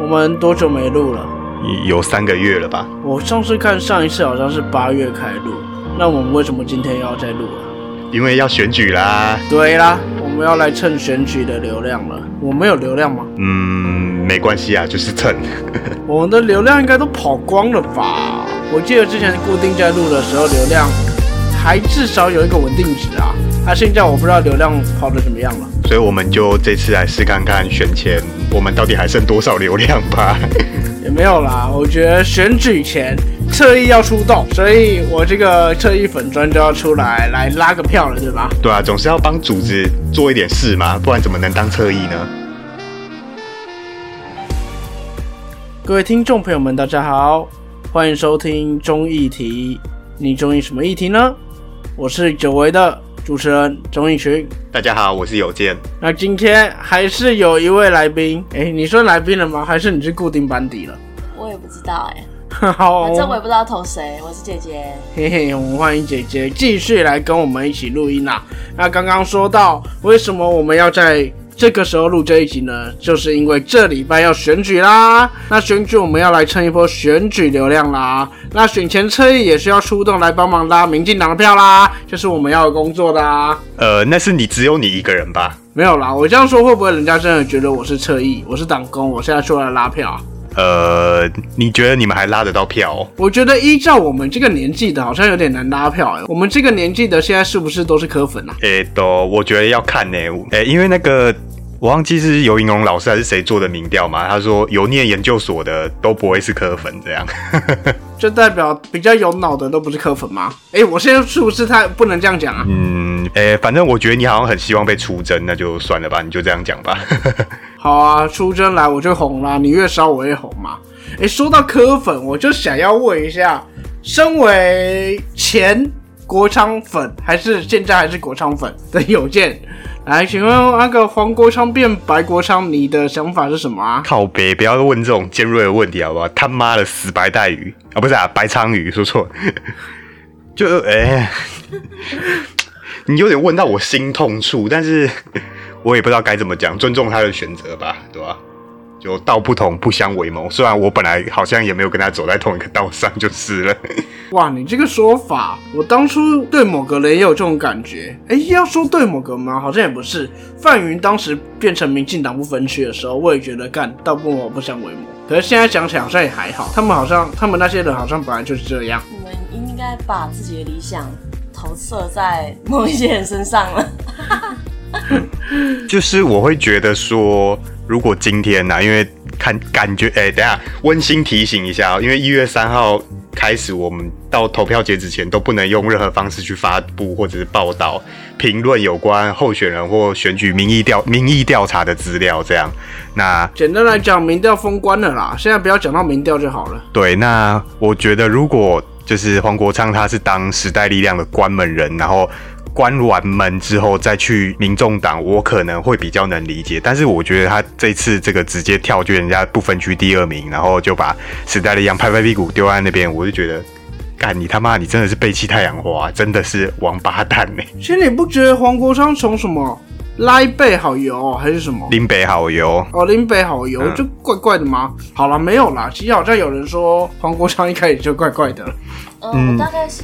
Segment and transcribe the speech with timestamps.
[0.00, 1.26] 我们多久没录了？
[1.84, 2.86] 有三个月了吧？
[3.02, 5.54] 我上次看上一次好像是八月开录，
[5.98, 7.58] 那我们为什么今天要再录啊？
[8.12, 9.38] 因为要选举啦。
[9.50, 12.20] 对啦，我们要来蹭选举的流量了。
[12.40, 13.24] 我们有流量吗？
[13.38, 15.34] 嗯，没关系啊，就是蹭。
[16.06, 18.46] 我们的流量应该都跑光了吧？
[18.72, 20.86] 我记得之前固定在录的时候，流量
[21.64, 23.34] 还至少有一个稳定值啊。
[23.66, 25.66] 啊，现在我不知道流量跑的怎么样了。
[25.86, 30.36] 所以我们就这次来试看看选前我们到底还剩多少流量吧。
[31.04, 33.16] 也没有啦，我觉得选举前
[33.52, 38.50] 特意要出动，所以我这个特意粉砖就要出来来拉个票了，对吧？
[38.60, 42.28] 对啊，总是要帮组织做一点事嘛，不然怎么能当特意呢？
[45.84, 47.48] 各位听众朋友们，大家好，
[47.92, 49.80] 欢迎收听中议题，
[50.18, 51.32] 你中意什么议题呢？
[51.94, 54.48] 我是久违的主持人钟义群。
[54.70, 55.76] 大家好，我是有健。
[56.00, 59.64] 那今天还是有一位来宾，哎，你说来宾了吗？
[59.64, 60.96] 还是你是固定班底了？
[61.36, 62.22] 我也不知道哎，
[62.70, 64.20] 好，反正我也不知道投谁。
[64.22, 68.40] 我是姐姐，嘿嘿，我们欢迎姐姐继续来跟我们一起录音啦。
[68.76, 72.92] 那刚刚说到，为什么我们要在这个时候录这一集呢？
[73.00, 75.30] 就是因为这礼拜要选举啦。
[75.48, 78.28] 那选举我们要来蹭一波选举流量啦。
[78.52, 83.58] 那选前侧翼也是要出动来帮忙拉民进党的票啦，就是我们要工作的啊。
[83.76, 85.56] 呃，那是你只有你一个人吧？
[85.72, 90.18] 没有啦，我这样说会不会人家真的觉得我是侧翼，我是党工，我现在出来拉票？
[90.56, 93.06] 呃，你觉得你们还拉得到票？
[93.16, 96.24] 我觉得依照我们这个年纪的，好像有点难拉票哎。
[96.28, 98.54] 我们这个年纪的现在是不是都是科粉啊？
[98.62, 100.18] 诶，都，我觉得要看呢。
[100.52, 101.34] 诶，因为那个
[101.78, 107.26] 我忘记是游盈龙老师还是谁做的民调嘛，他说有念研究所的都不会是科粉这样。
[108.18, 110.50] 就代表比较有脑的都不是科粉吗？
[110.72, 112.64] 哎，我现在是不是他不能这样讲啊？
[112.66, 116.98] 嗯，诶，反正我觉得你好像很希望被出征，那就算了吧，你就这样讲吧。
[117.86, 120.76] 好啊，出征来我就红啦，你越烧我越红嘛。
[121.20, 123.64] 哎，说到磕粉，我就想要问一下，
[124.02, 125.88] 身为前
[126.26, 129.56] 国昌粉还是现在还是国昌粉的有健，
[130.04, 134.02] 来，请问那个黄国昌变白国昌，你的想法是什么啊？
[134.04, 136.28] 靠北，不要问这种尖锐的问题好不好？
[136.30, 139.28] 他妈的死白带鱼啊，不是啊，白鲳鱼，说错，
[140.56, 141.30] 就哎，
[143.06, 145.08] 你有点问到我心痛处，但是。
[145.86, 148.36] 我也不知道该怎么讲，尊重他的选择吧，对吧？
[148.98, 150.50] 就道不同不相为谋。
[150.50, 153.76] 虽然我本来好像也没有跟他走在同一个道上，就是了。
[154.32, 158.18] 哇，你这个说法，我当初对某个人也有这种感觉。
[158.26, 159.60] 哎，要说对某个吗？
[159.60, 160.28] 好像也不是。
[160.58, 164.98] 范云当时变成民进党不分区的时候，我也觉得干道不同不相为谋。
[165.28, 169.00] 可是现在想起来好像也还好，他们好像他们那些人好像本来就是这样。
[169.16, 171.08] 我们应该把自己的理想
[171.52, 173.88] 投射在某一些人身上了。
[175.88, 179.06] 就是我会觉得说，如果今天呢，因为
[179.38, 183.00] 看感觉，哎，等下温馨提醒一下，因为一月三号
[183.34, 188.02] 开始，我们到投票截止前都不能用任何方式去发布或者是报道、
[188.36, 192.42] 评论有关候选人或选举民意调民意调查的资料。
[192.42, 192.68] 这样，
[193.14, 196.82] 那简单来讲，民调封关了啦，现在不要讲到民调就好了。
[196.92, 202.28] 对，那我觉得如果就是黄国昌他是当时代力量的关门人，然后。
[202.72, 206.80] 关完门之后再去民众党，我可能会比较能理解。
[206.82, 211.16] 但是我觉得他这次这个直接跳去人家不分区第二名，然后就把
[211.46, 213.62] 时代力量拍拍屁股丢在那边，我就觉得，
[214.18, 217.62] 干你他妈，你真的是背弃太阳花，真的是王八蛋呢！
[217.78, 219.80] 其实你不觉得黄国昌从什么
[220.18, 224.92] 拉背好油还是什么林北好油哦，林北好油就怪怪的吗？
[225.14, 225.90] 好了，没有啦。
[225.92, 228.64] 其实好像有人说黄国昌一开始就怪怪的。
[229.32, 230.02] 嗯，大概是。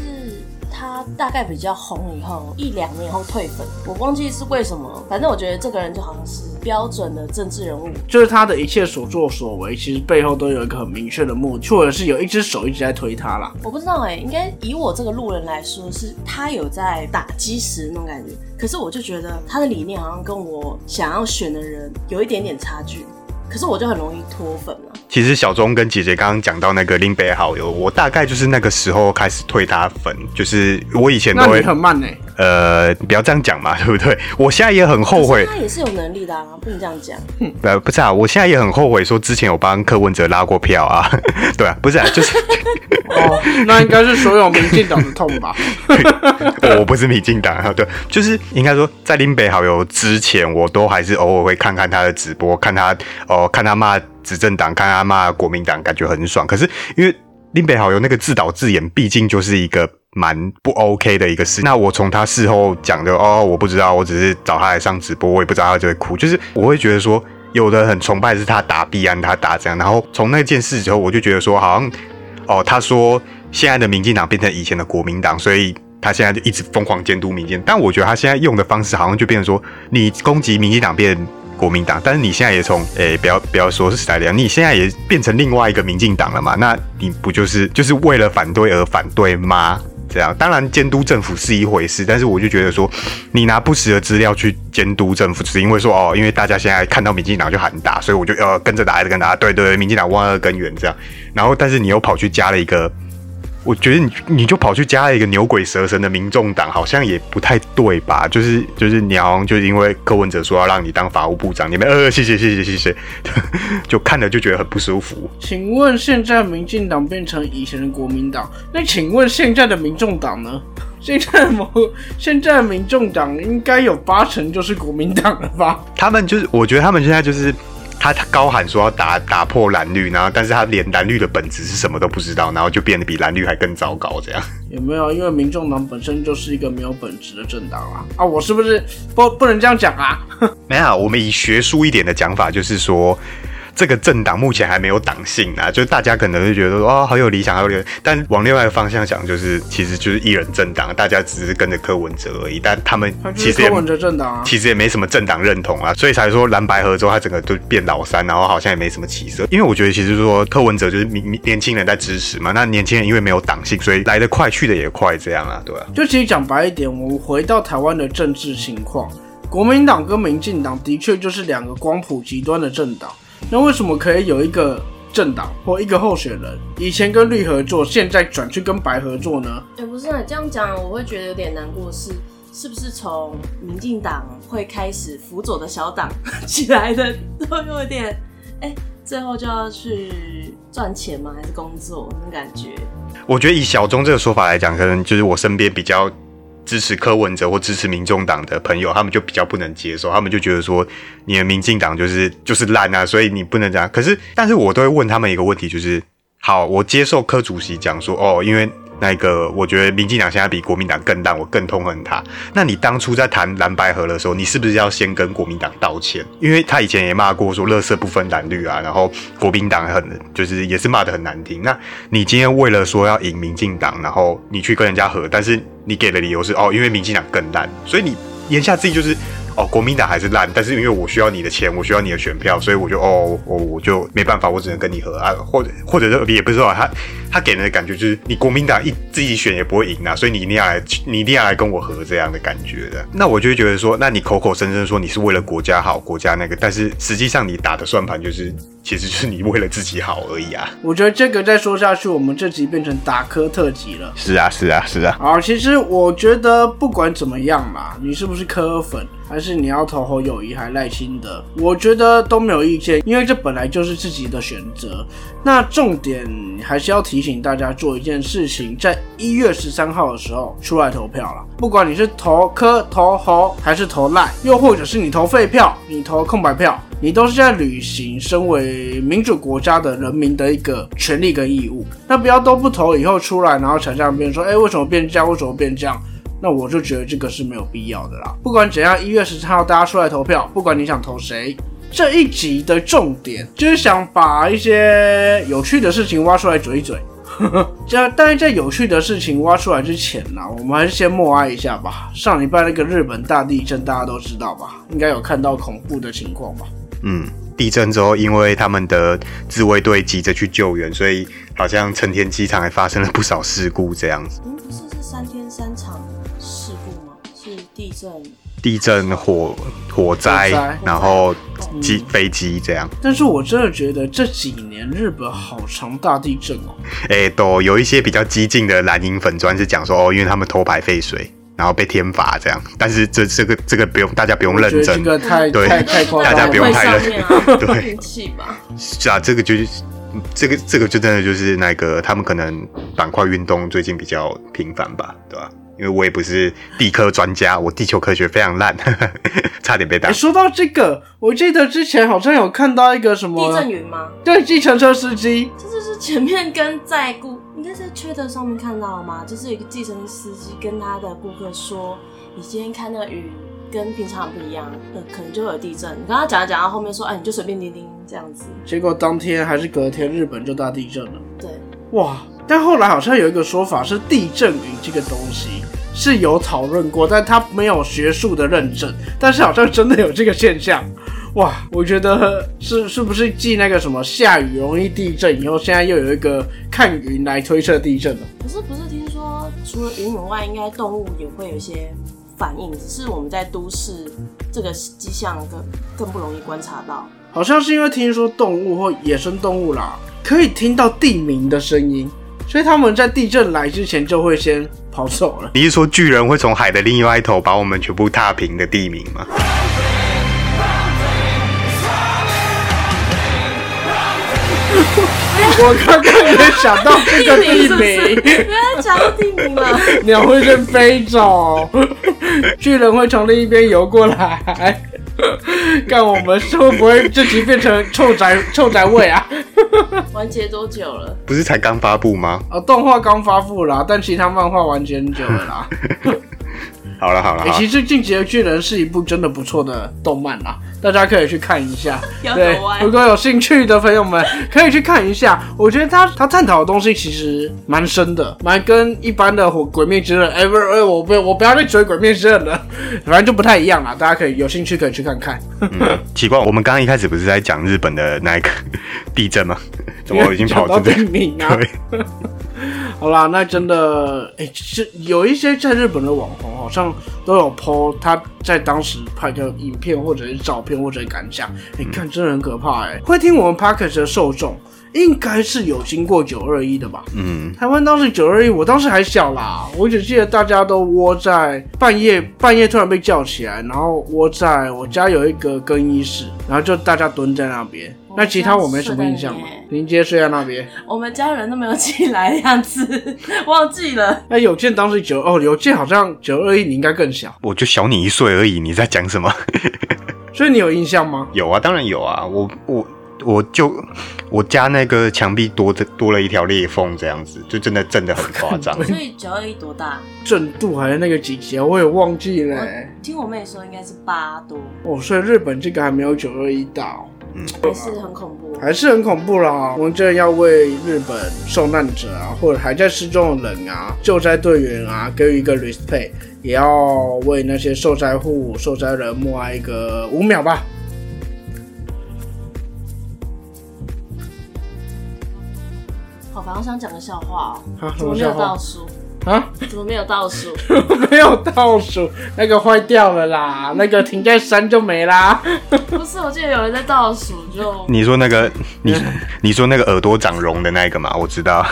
[0.73, 5.05] 他大概比较红以后一两年后退粉，我忘记是为什么。
[5.09, 13.53] 反正我觉得这个人就好像是标准的政治人物，就是他的一切所作所为，其实背后都有一个很明确的目的，或者是有一只手一直在推他啦。
[13.63, 18.33] 我不知道哎，应该以我这个路人来说，是他有在打基石那种感觉。
[18.59, 23.05] 可是我就觉得他的理念好像跟我想要选的人有一点点差距。
[23.53, 24.93] 可是我就很容易脱粉了。
[25.11, 32.07] 其实小钟跟姐姐刚刚讲到那个林北好友，我大概就是那个时候开始退他粉，就是我以前都会很慢呢。
[32.39, 34.19] 呃，不要这样讲嘛， 对不对？
[34.39, 35.45] 我现在也很后悔。
[35.45, 37.19] 他也是有能力的啊，不能这样讲。
[37.39, 41.11] 不，不是啊，我现在也很后悔，说之前有帮柯文哲拉过票啊。
[41.59, 42.39] 对啊，不是啊，就是。
[43.15, 45.55] 哦，那应该是所有民进党的痛吧？
[46.79, 52.97] 我不是民进党啊，对，就是应该说，在林北好友之前，我都还是偶尔会看看他的直播，看他
[53.29, 56.47] 哦，看他骂执政党，看他骂国民党，感觉很爽。
[56.47, 57.15] 可是因为
[57.53, 61.61] 林北好友那个自导自演，毕竟就是一个蛮不 OK 的一个事。
[61.63, 66.17] 那我从他事后讲的哦，我不知道，我只是找他来上直播，我也不知道他就会哭。
[66.17, 67.23] 就是我会觉得说，
[67.53, 71.91] 有的很崇拜是他打币安，他打这样，然后从那件事之后，我就觉得说好像
[72.47, 77.63] 哦，他说现在的民进党变成以前的国民党，所以他现在就一直疯狂监督民进。
[77.67, 81.17] 但我觉得他现在用的方式好像就变成说，你攻击民进党变
[81.57, 86.55] 国民党，但是你现在也从诶不要不要说是时代力量，你现在也变成另外一个民进党了嘛？
[86.57, 89.81] 那你不就是就是为了反对而反对吗？
[90.09, 92.91] 这样，当然监督政府是一回事，但是我就觉得说，
[93.31, 99.35] 你拿不实的资料去监督政府，只是因为说哦，因为大家现在看到民进党就喊打，所以我就要跟着打，还是跟打？
[99.35, 100.95] 对对，民进党万恶根源这样。
[101.33, 102.93] 然后，但是你又跑去加了一个。
[103.65, 108.27] 我觉得你你就跑去加了一个牛鬼蛇神的民众党，好像也不太对吧？
[108.27, 112.97] 就是就是你好像就因为柯文哲说要让你当法务部长，你们呃谢谢谢谢谢谢，
[113.87, 115.31] 就看着就觉得很不舒服。
[115.39, 120.61] 请问现在民进党变成以前的国民党，那请问现在的民众党呢？
[121.01, 121.69] 现在某
[122.17, 125.81] 现在民众党应该有八成就是国民党了吧？
[125.97, 127.55] 他们就是我觉得他们现在就是。
[128.03, 135.13] 他他高喊说要打打破蓝绿，然后但是他连蓝绿的本质是什么都不知道，然后就变得比蓝绿还更糟糕，这样也没有？
[135.13, 138.05] 因为民众党本身就是一个没有本质的政党啊！
[138.17, 138.83] 啊，我是不是
[139.15, 140.19] 不不能这样讲啊？
[140.67, 143.17] 没有，我们以学术一点的讲法就是说。
[143.75, 147.85] 这个政党目前还没有党性啊，就大家可能会觉得说哦，好有理想，好有理想。
[148.03, 152.61] 但往另外一个方向想，就是其实就是一人政党，大家只是跟着柯文哲而已。
[152.63, 159.47] 但他们其实柯文哲政党啊，其实也没什么政党认同啊，所以才说蓝白合之后，他整个都变老三，然后好像也没什么起色。
[159.51, 165.87] 因为我觉得其实说柯文哲就是年年轻人在支持嘛，那年轻人因为没有党性，所以来得快去的也快，这样啊，对啊？
[165.95, 169.11] 就其实讲白一点，我们回到台湾的政治情况，
[169.49, 173.11] 国民党跟民进党的确就是两个光谱极端的政党。
[173.51, 174.81] 那为什么可以有一个
[175.13, 179.63] 政党或一个候选人，以前跟绿合作，现在转去跟白合作呢？
[179.77, 181.93] 也不是这样讲，我会觉得有点难过。
[181.93, 182.13] 是
[182.53, 186.11] 是不是从民进党会开始辅佐的小党
[186.47, 187.15] 起来的，
[187.49, 188.17] 都有点
[188.61, 188.75] 哎，
[189.05, 191.33] 最后就要去赚钱吗？
[191.37, 192.09] 还是工作？
[192.13, 192.71] 那种感觉？
[193.27, 196.11] 我觉得以小钟这个说法来讲，可能就是我身边比较。
[196.65, 200.87] 支持柯文哲或支持民众党的朋友，他们就比较不能接受，他们就觉得说，
[201.25, 203.89] 你的民进党就是就是烂啊，所以你不能这样。
[203.93, 206.03] 可是，但是我都会问他们一个问题，就是
[206.41, 208.71] 好，我接受柯主席讲说，哦，因为。
[209.03, 212.23] 那个，我觉得民进党现在比国民党更烂，我更痛恨他。
[212.55, 216.25] 那你当初在谈蓝白河的时候，你是不是要先跟国民党道歉？
[216.39, 219.11] 因为他以前也骂过说，乐色不分蓝绿啊，然后
[219.41, 221.61] 国民党很就是也是骂的很难听。
[221.63, 221.77] 那
[222.11, 228.17] 你今天为了说要赢民进党，然后你去跟人家和，但是你给的理由是哦，因为民进党更烂，所以你
[228.49, 229.17] 言下之意就是。
[229.55, 236.89] 哦，国民党还是烂，但是因为我需要你的钱，我需要你的选票，所以我就哦，我我就没办法，我只能跟你合啊，或者或者是也不是说他
[237.33, 243.05] 他给人的感觉就是你国民党一自己选也不会赢啊，所以你一定要来，你一定要来跟我合这样的感觉的。
[243.11, 250.69] 那我就会觉得说，那你口口声声说你是为了国家好，国家那个，但是实际上你打的算盘就是，其实就是你为了自己好而已啊。
[250.83, 254.13] 我觉得这个再说下去，我们这集变成打科特辑了。
[254.15, 255.17] 是啊，是啊，是啊。
[255.19, 259.07] 好，其实我觉得不管怎么样嘛，你是不是科粉？
[259.29, 265.07] 还是你要投侯友谊还赖清德，我觉得都没有意见，因为这本来就是自己的选择。
[265.43, 266.27] 那重点
[266.63, 271.47] 还是要提醒大家做一件事情，在一月十三号的时候出来投票了。
[271.57, 281.87] 不管你是投科、投侯还是投赖，又或者是你投废票、你投空白票，你都是在履行身为民主国家的人民的一个权利跟义务。
[282.09, 285.31] 那不要都不投，以后出来然后才这样变说，哎，为什么变这样？
[285.31, 285.97] 为什么变这样？
[286.45, 288.35] 那我就觉得这个是没有必要的啦。
[288.43, 291.57] 不管怎样，一月十三号大家出来投票，不管你想投谁，
[291.89, 296.97] 这一集的重点就是想把一些有趣的事情挖出来嘴一嘴。
[297.89, 302.11] 这但是在有趣的事情挖出来之前呢，我们还是先默哀一下吧。
[302.15, 304.77] 上礼拜那个日本大地震，大家都知道吧？
[304.91, 306.67] 应该有看到恐怖的情况吧？
[307.03, 309.19] 嗯，地震之后，因为他们的
[309.49, 314.41] 自卫队急着去救援，所以好像成田机场还发生了不少事故这样子。
[314.45, 316.01] 嗯，不是是三天三场
[316.39, 317.17] 事故吗？
[317.35, 317.51] 是。
[317.75, 318.11] 地震、
[318.63, 319.55] 地震、火
[319.91, 321.35] 火灾，然后
[321.81, 322.89] 机飞机这样。
[323.03, 326.75] 但是我真的觉得这几年日本好常大地震哦。
[327.09, 332.63] 哎，都有一些比较激进的蓝银粉砖是讲说哦，因为他们偷排废水，然后被天罚这样。
[332.79, 338.57] 但是这这个这个不用大家不用认真，这个太太太夸张，大家不用太认真对运气吧。
[338.79, 339.67] 是啊，这个就是
[340.35, 342.65] 这个这个就真的就是那个他们可能
[342.95, 345.51] 板块运动最近比较频繁吧，对吧？
[345.79, 348.77] 因为我也不是地科专家，我地球科学非常烂，
[349.63, 350.13] 差点被打。
[350.13, 354.11] 说到这个，我记得之前好像有看到一个什么地震云吗？
[354.25, 359.25] 对，计程车司机，这就是前面跟在顾，应该在 Twitter 上面看到了吗？
[359.27, 361.99] 就是一个计程司机跟他的顾客说
[362.37, 363.25] ：“你今天看那个云
[363.73, 365.91] 跟平常不一样，呃，可能就会有地震。
[365.93, 368.45] 你刚刚讲讲到后面说，哎，你就随便叮叮这样子。
[368.67, 371.13] 结果当天还是隔天，日本就大地震了。
[371.39, 371.51] 对，
[371.93, 372.19] 哇！
[372.47, 375.63] 但后来好像有一个说法是地震云这个东西
[375.95, 380.85] 是有讨论过，但它没有学术的认证，但是好像真的有这个现象。
[381.35, 388.27] 哇，我觉得是是不是继那个什么下雨容易地震以后，现在又有一个看云来推测地震了？
[388.43, 391.91] 可是不是听说除了云以外，应该动物也会有一些
[392.37, 394.13] 反应，只是我们在都市
[394.53, 395.65] 这个迹象更
[395.97, 397.09] 更不容易观察到。
[397.31, 402.11] 好像是因为听说动物或野生动物啦，可以听到地名的声音，
[402.49, 405.51] 所以他们在地震来之前就会先跑走了。
[405.55, 409.27] 你是说巨人会从海的另外一头把我们全部踏平的地名吗？
[415.55, 419.79] 我刚刚也想到这个地名，原来讲到地名了。
[420.03, 421.69] 鸟会先飞走，
[422.59, 424.83] 巨人会从另一边游过来。
[425.89, 429.27] 看我们会不会这集变成臭宅臭宅味啊？
[430.13, 431.17] 完结多久了？
[431.27, 432.41] 不是才刚发布吗？
[432.51, 435.69] 啊，动画刚发布啦，但其他漫画完结很久了啦。
[437.03, 441.99] 好了好了，其实《进击的巨人》是一部真的不错的动漫啦，大家可以去看一下。
[442.23, 445.43] 对，如果有兴趣的朋友们 可以去看一下。
[445.59, 452.63] 我觉得他他探讨的东西其实蛮深的，蛮跟一般的《鬼灭之刃》哎不是哎我不我不要再追《鬼灭之刃》了，
[453.05, 453.97] 反正就不太一样啦。
[453.99, 455.41] 大家可以有兴趣可以去看看。
[456.15, 458.49] 奇怪，我们刚刚一开始不是在讲日本的那一个
[459.13, 459.57] 地震吗？
[460.07, 461.59] 怎么已经跑到地名啊？
[463.03, 466.95] 好啦，那真的，哎，是有一些在日本的网红，好像
[467.25, 471.51] 都有 po 他在当时拍的影片，或者是照片，或者感想。
[471.77, 474.57] 哎，看真的很可怕，哎，会听我们 podcast 的受众。
[474.93, 477.03] 应该是有经过九二一的吧？
[477.17, 487.93] 嗯，台湾当时九二一，我当时还小啦，我只记得大家都窝在半夜，半夜突然被叫起来，然后窝在我家有一个更衣室，然后就大家蹲在那边。
[488.17, 489.47] 那其他我没什么印象了。
[489.71, 493.17] 林杰睡在那边， 我们家人都没有起来样子，
[493.47, 494.25] 忘记了。
[494.29, 498.61] 那有健当时九哦，有健好像九二一，你应该更小，我就小你一岁而已。
[498.61, 499.33] 你在讲什么？
[500.35, 501.29] 所以你有印象吗？
[501.33, 502.87] 有啊，当然有啊，我我。
[503.25, 503.73] 我就
[504.31, 508.75] 我家那个墙壁多的多了一条裂缝，这样子就真的震的很夸张。
[508.83, 510.01] 所以九二一多大？
[510.25, 511.65] 震度还是那个几级啊？
[511.65, 512.67] 我也忘记了。
[513.01, 514.59] 听我妹说应该是八多。
[514.83, 516.99] 哦，所以日本这个还没有九二一大，
[517.35, 519.75] 嗯，还是很恐怖，还是很恐怖啦。
[519.79, 526.11] 我们真的要为日本受难者啊，或者还在失踪的人啊、救灾队员啊，给予一个 respect，
[526.43, 530.63] 也要为那些受灾户、受灾人默哀一个五秒吧。
[536.55, 538.87] 我想讲个笑话哦，怎么没有倒数
[539.25, 539.49] 啊？
[539.69, 540.53] 怎么没有倒数？
[541.11, 545.41] 没有倒数，那个坏掉了啦，那个停在山就没啦。
[545.89, 548.51] 不是，我记得有人在倒数，就你说那个，
[548.83, 548.95] 你
[549.43, 551.65] 你说那个耳朵长绒的那个嘛，我知道。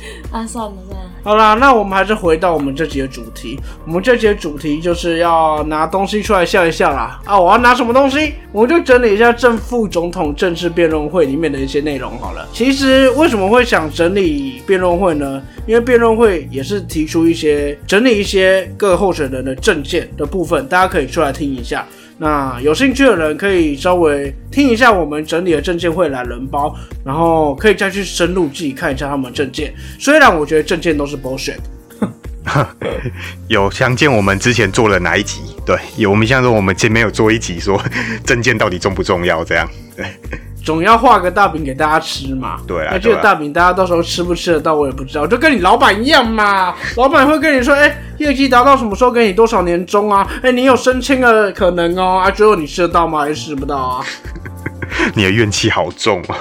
[0.30, 1.10] 啊，算了算了。
[1.22, 3.58] 好啦，那我们还是回到我们这集的主题。
[3.86, 7.20] 我们这集的主题就是要拿东西出来笑一笑啦。
[7.24, 8.34] 啊，我要拿什么东西？
[8.52, 12.46] 我就整理一下正副总统政治辩论会里面的一些内容好了。
[12.52, 15.42] 其实为什么会想整理辩论会呢？
[15.66, 21.86] 因为辩论会也是提出一些整理一些各候选人的政见的部分，大家可以出来听一下。
[22.20, 29.72] 那有兴趣的人可以稍微听一下我们整理的证件会来人包，然后可以再去深入自己看一下他们证件。
[30.00, 31.58] 虽然我觉得证件都是 bullshit，
[33.46, 35.40] 有相见我们之前做了哪一集？
[35.64, 37.80] 对，有我们像说我们前面有做一集说
[38.26, 39.68] 证件到底重不重要这样。
[39.96, 40.06] 对。
[40.68, 50.30] 总要画个大饼给大家吃嘛，对啊，那这个大饼大家到时候吃不吃得到我也不知道，就跟你老板一样嘛，老板会跟你说，哎，业绩达到什么时候给你多少年终啊？
[50.42, 53.20] 哎，你有升迁的可能哦，啊，最后你吃得到吗？
[53.20, 54.04] 还是吃不到啊？
[55.16, 56.36] 你的怨气好重啊！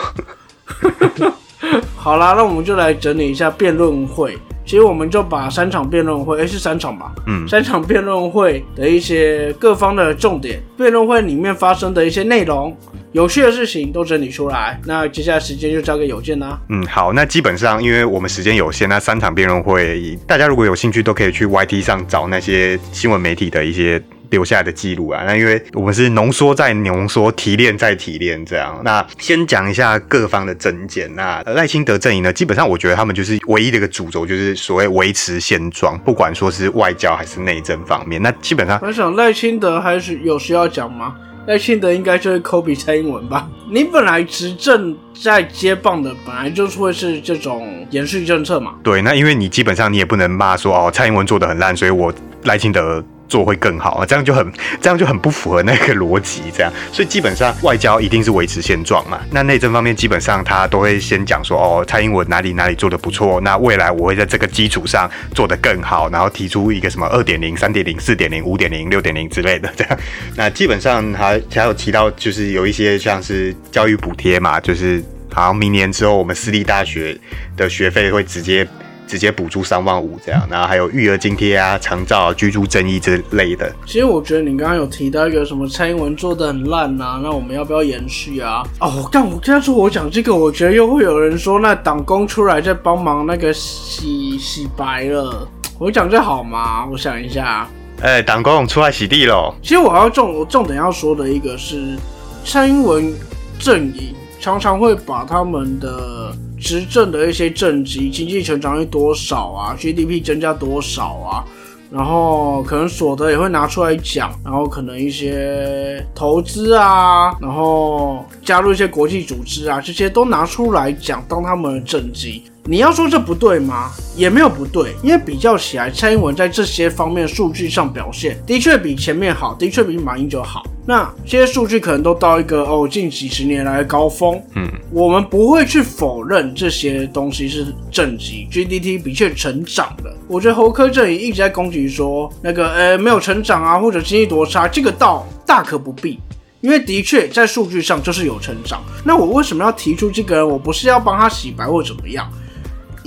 [1.95, 4.37] 好啦，那我们就来整理一下辩论会。
[4.65, 7.13] 其实我们就把三场辩论会，哎，是三场吧？
[7.27, 12.75] 嗯，三场辩论会的一些各方的重点，辩论会里面发生的一些内容。
[13.13, 16.59] 有趣的事情都整理出来，那接下来时间就交给邮件啦。
[16.69, 25.23] 嗯，好，那基本上因为我们时间有限，那三场辩论会，大家如果有兴趣，都可以去 YT 上找那些新闻媒体的一些留下来的记录啊。
[25.25, 28.79] 那因为我们是浓缩再浓缩，提炼再提炼，这样。
[28.83, 31.09] 那先讲一下各方的政见。
[31.15, 38.21] 那赖清德阵营呢，基本上我觉得他们就是唯一的一个主轴，就是所谓维持现状，不管说是外交还是内政方面。
[38.21, 41.15] 那基本上，我想赖清德还是有需要讲吗？
[41.47, 43.49] 赖清德应该就是科比蔡英文吧？
[43.71, 48.73] 你本来执政在接棒的，本来就是会是这种延续政策嘛？
[48.83, 52.13] 对，那因为你基本上你也不能骂说哦，蔡英文做的很烂，所以我
[52.43, 59.19] 赖清德做会更好啊，这样就很这样就很不符合那个逻辑，这样，所以基本上外交一定是维持现状嘛。
[59.31, 69.99] 那内政方面基本上他都会先讲说，哦，蔡英文哪里哪里做的不错，那未来我会在这个基础上做得更好，然后提出一个什么二点零、三点零、四点零、五点零、六点零之类的这样。
[70.35, 75.03] 那基本上还还有提到就是有一些像是教育补贴嘛，就是
[75.33, 77.17] 好像明年之后我们私立大学
[77.55, 78.67] 的学费会直接。
[79.07, 83.73] 直接补助三万五这样，然后还有育儿津贴啊、长照、居住正义之类的。
[83.85, 88.61] 其实我觉得你刚刚有提到一个什么蔡英文做的很烂呐，那我们要不要延续啊？
[88.81, 95.47] 哦，但我这样说我讲这个，我觉得又会有人说那党工出来在帮忙那个洗洗白了。
[95.79, 96.85] 我讲这好吗？
[96.91, 97.67] 我想一下，
[98.01, 99.53] 哎，党工出来洗地喽。
[99.61, 101.95] 其实我要重我重点要说的一个是
[102.43, 103.13] 蔡英文
[103.57, 106.35] 阵营常常会把他们的。
[106.59, 111.45] 执政的一些政绩，经济成长率多少啊？GDP 增加多少啊？
[111.89, 122.43] 然后可能所得也会拿出来讲，然后可能一些投资啊，然后加入一些国际组织啊，这些都拿出来讲当他们的政绩。
[122.69, 123.91] 你要说这不对吗？
[124.13, 130.63] 也没有不对，因为比较起来，蔡英文在这些方面数据上表现的确比前面好，的确比马英九好。
[130.85, 134.41] 那这些数据可能都到一个哦近几十年来的高峰。
[134.55, 140.13] 嗯，我们不会去否认这些东西是正极，GDP 的确成长了。
[140.27, 146.19] 我觉得侯科这里一直在攻击说那个呃没有成长啊，或者经济多差，这个倒大可不必。
[146.59, 148.81] 因为的确在数据上就是有成长。
[149.05, 150.49] 那我为什么要提出这个人？
[150.49, 152.29] 我不是要帮他洗白或怎么样。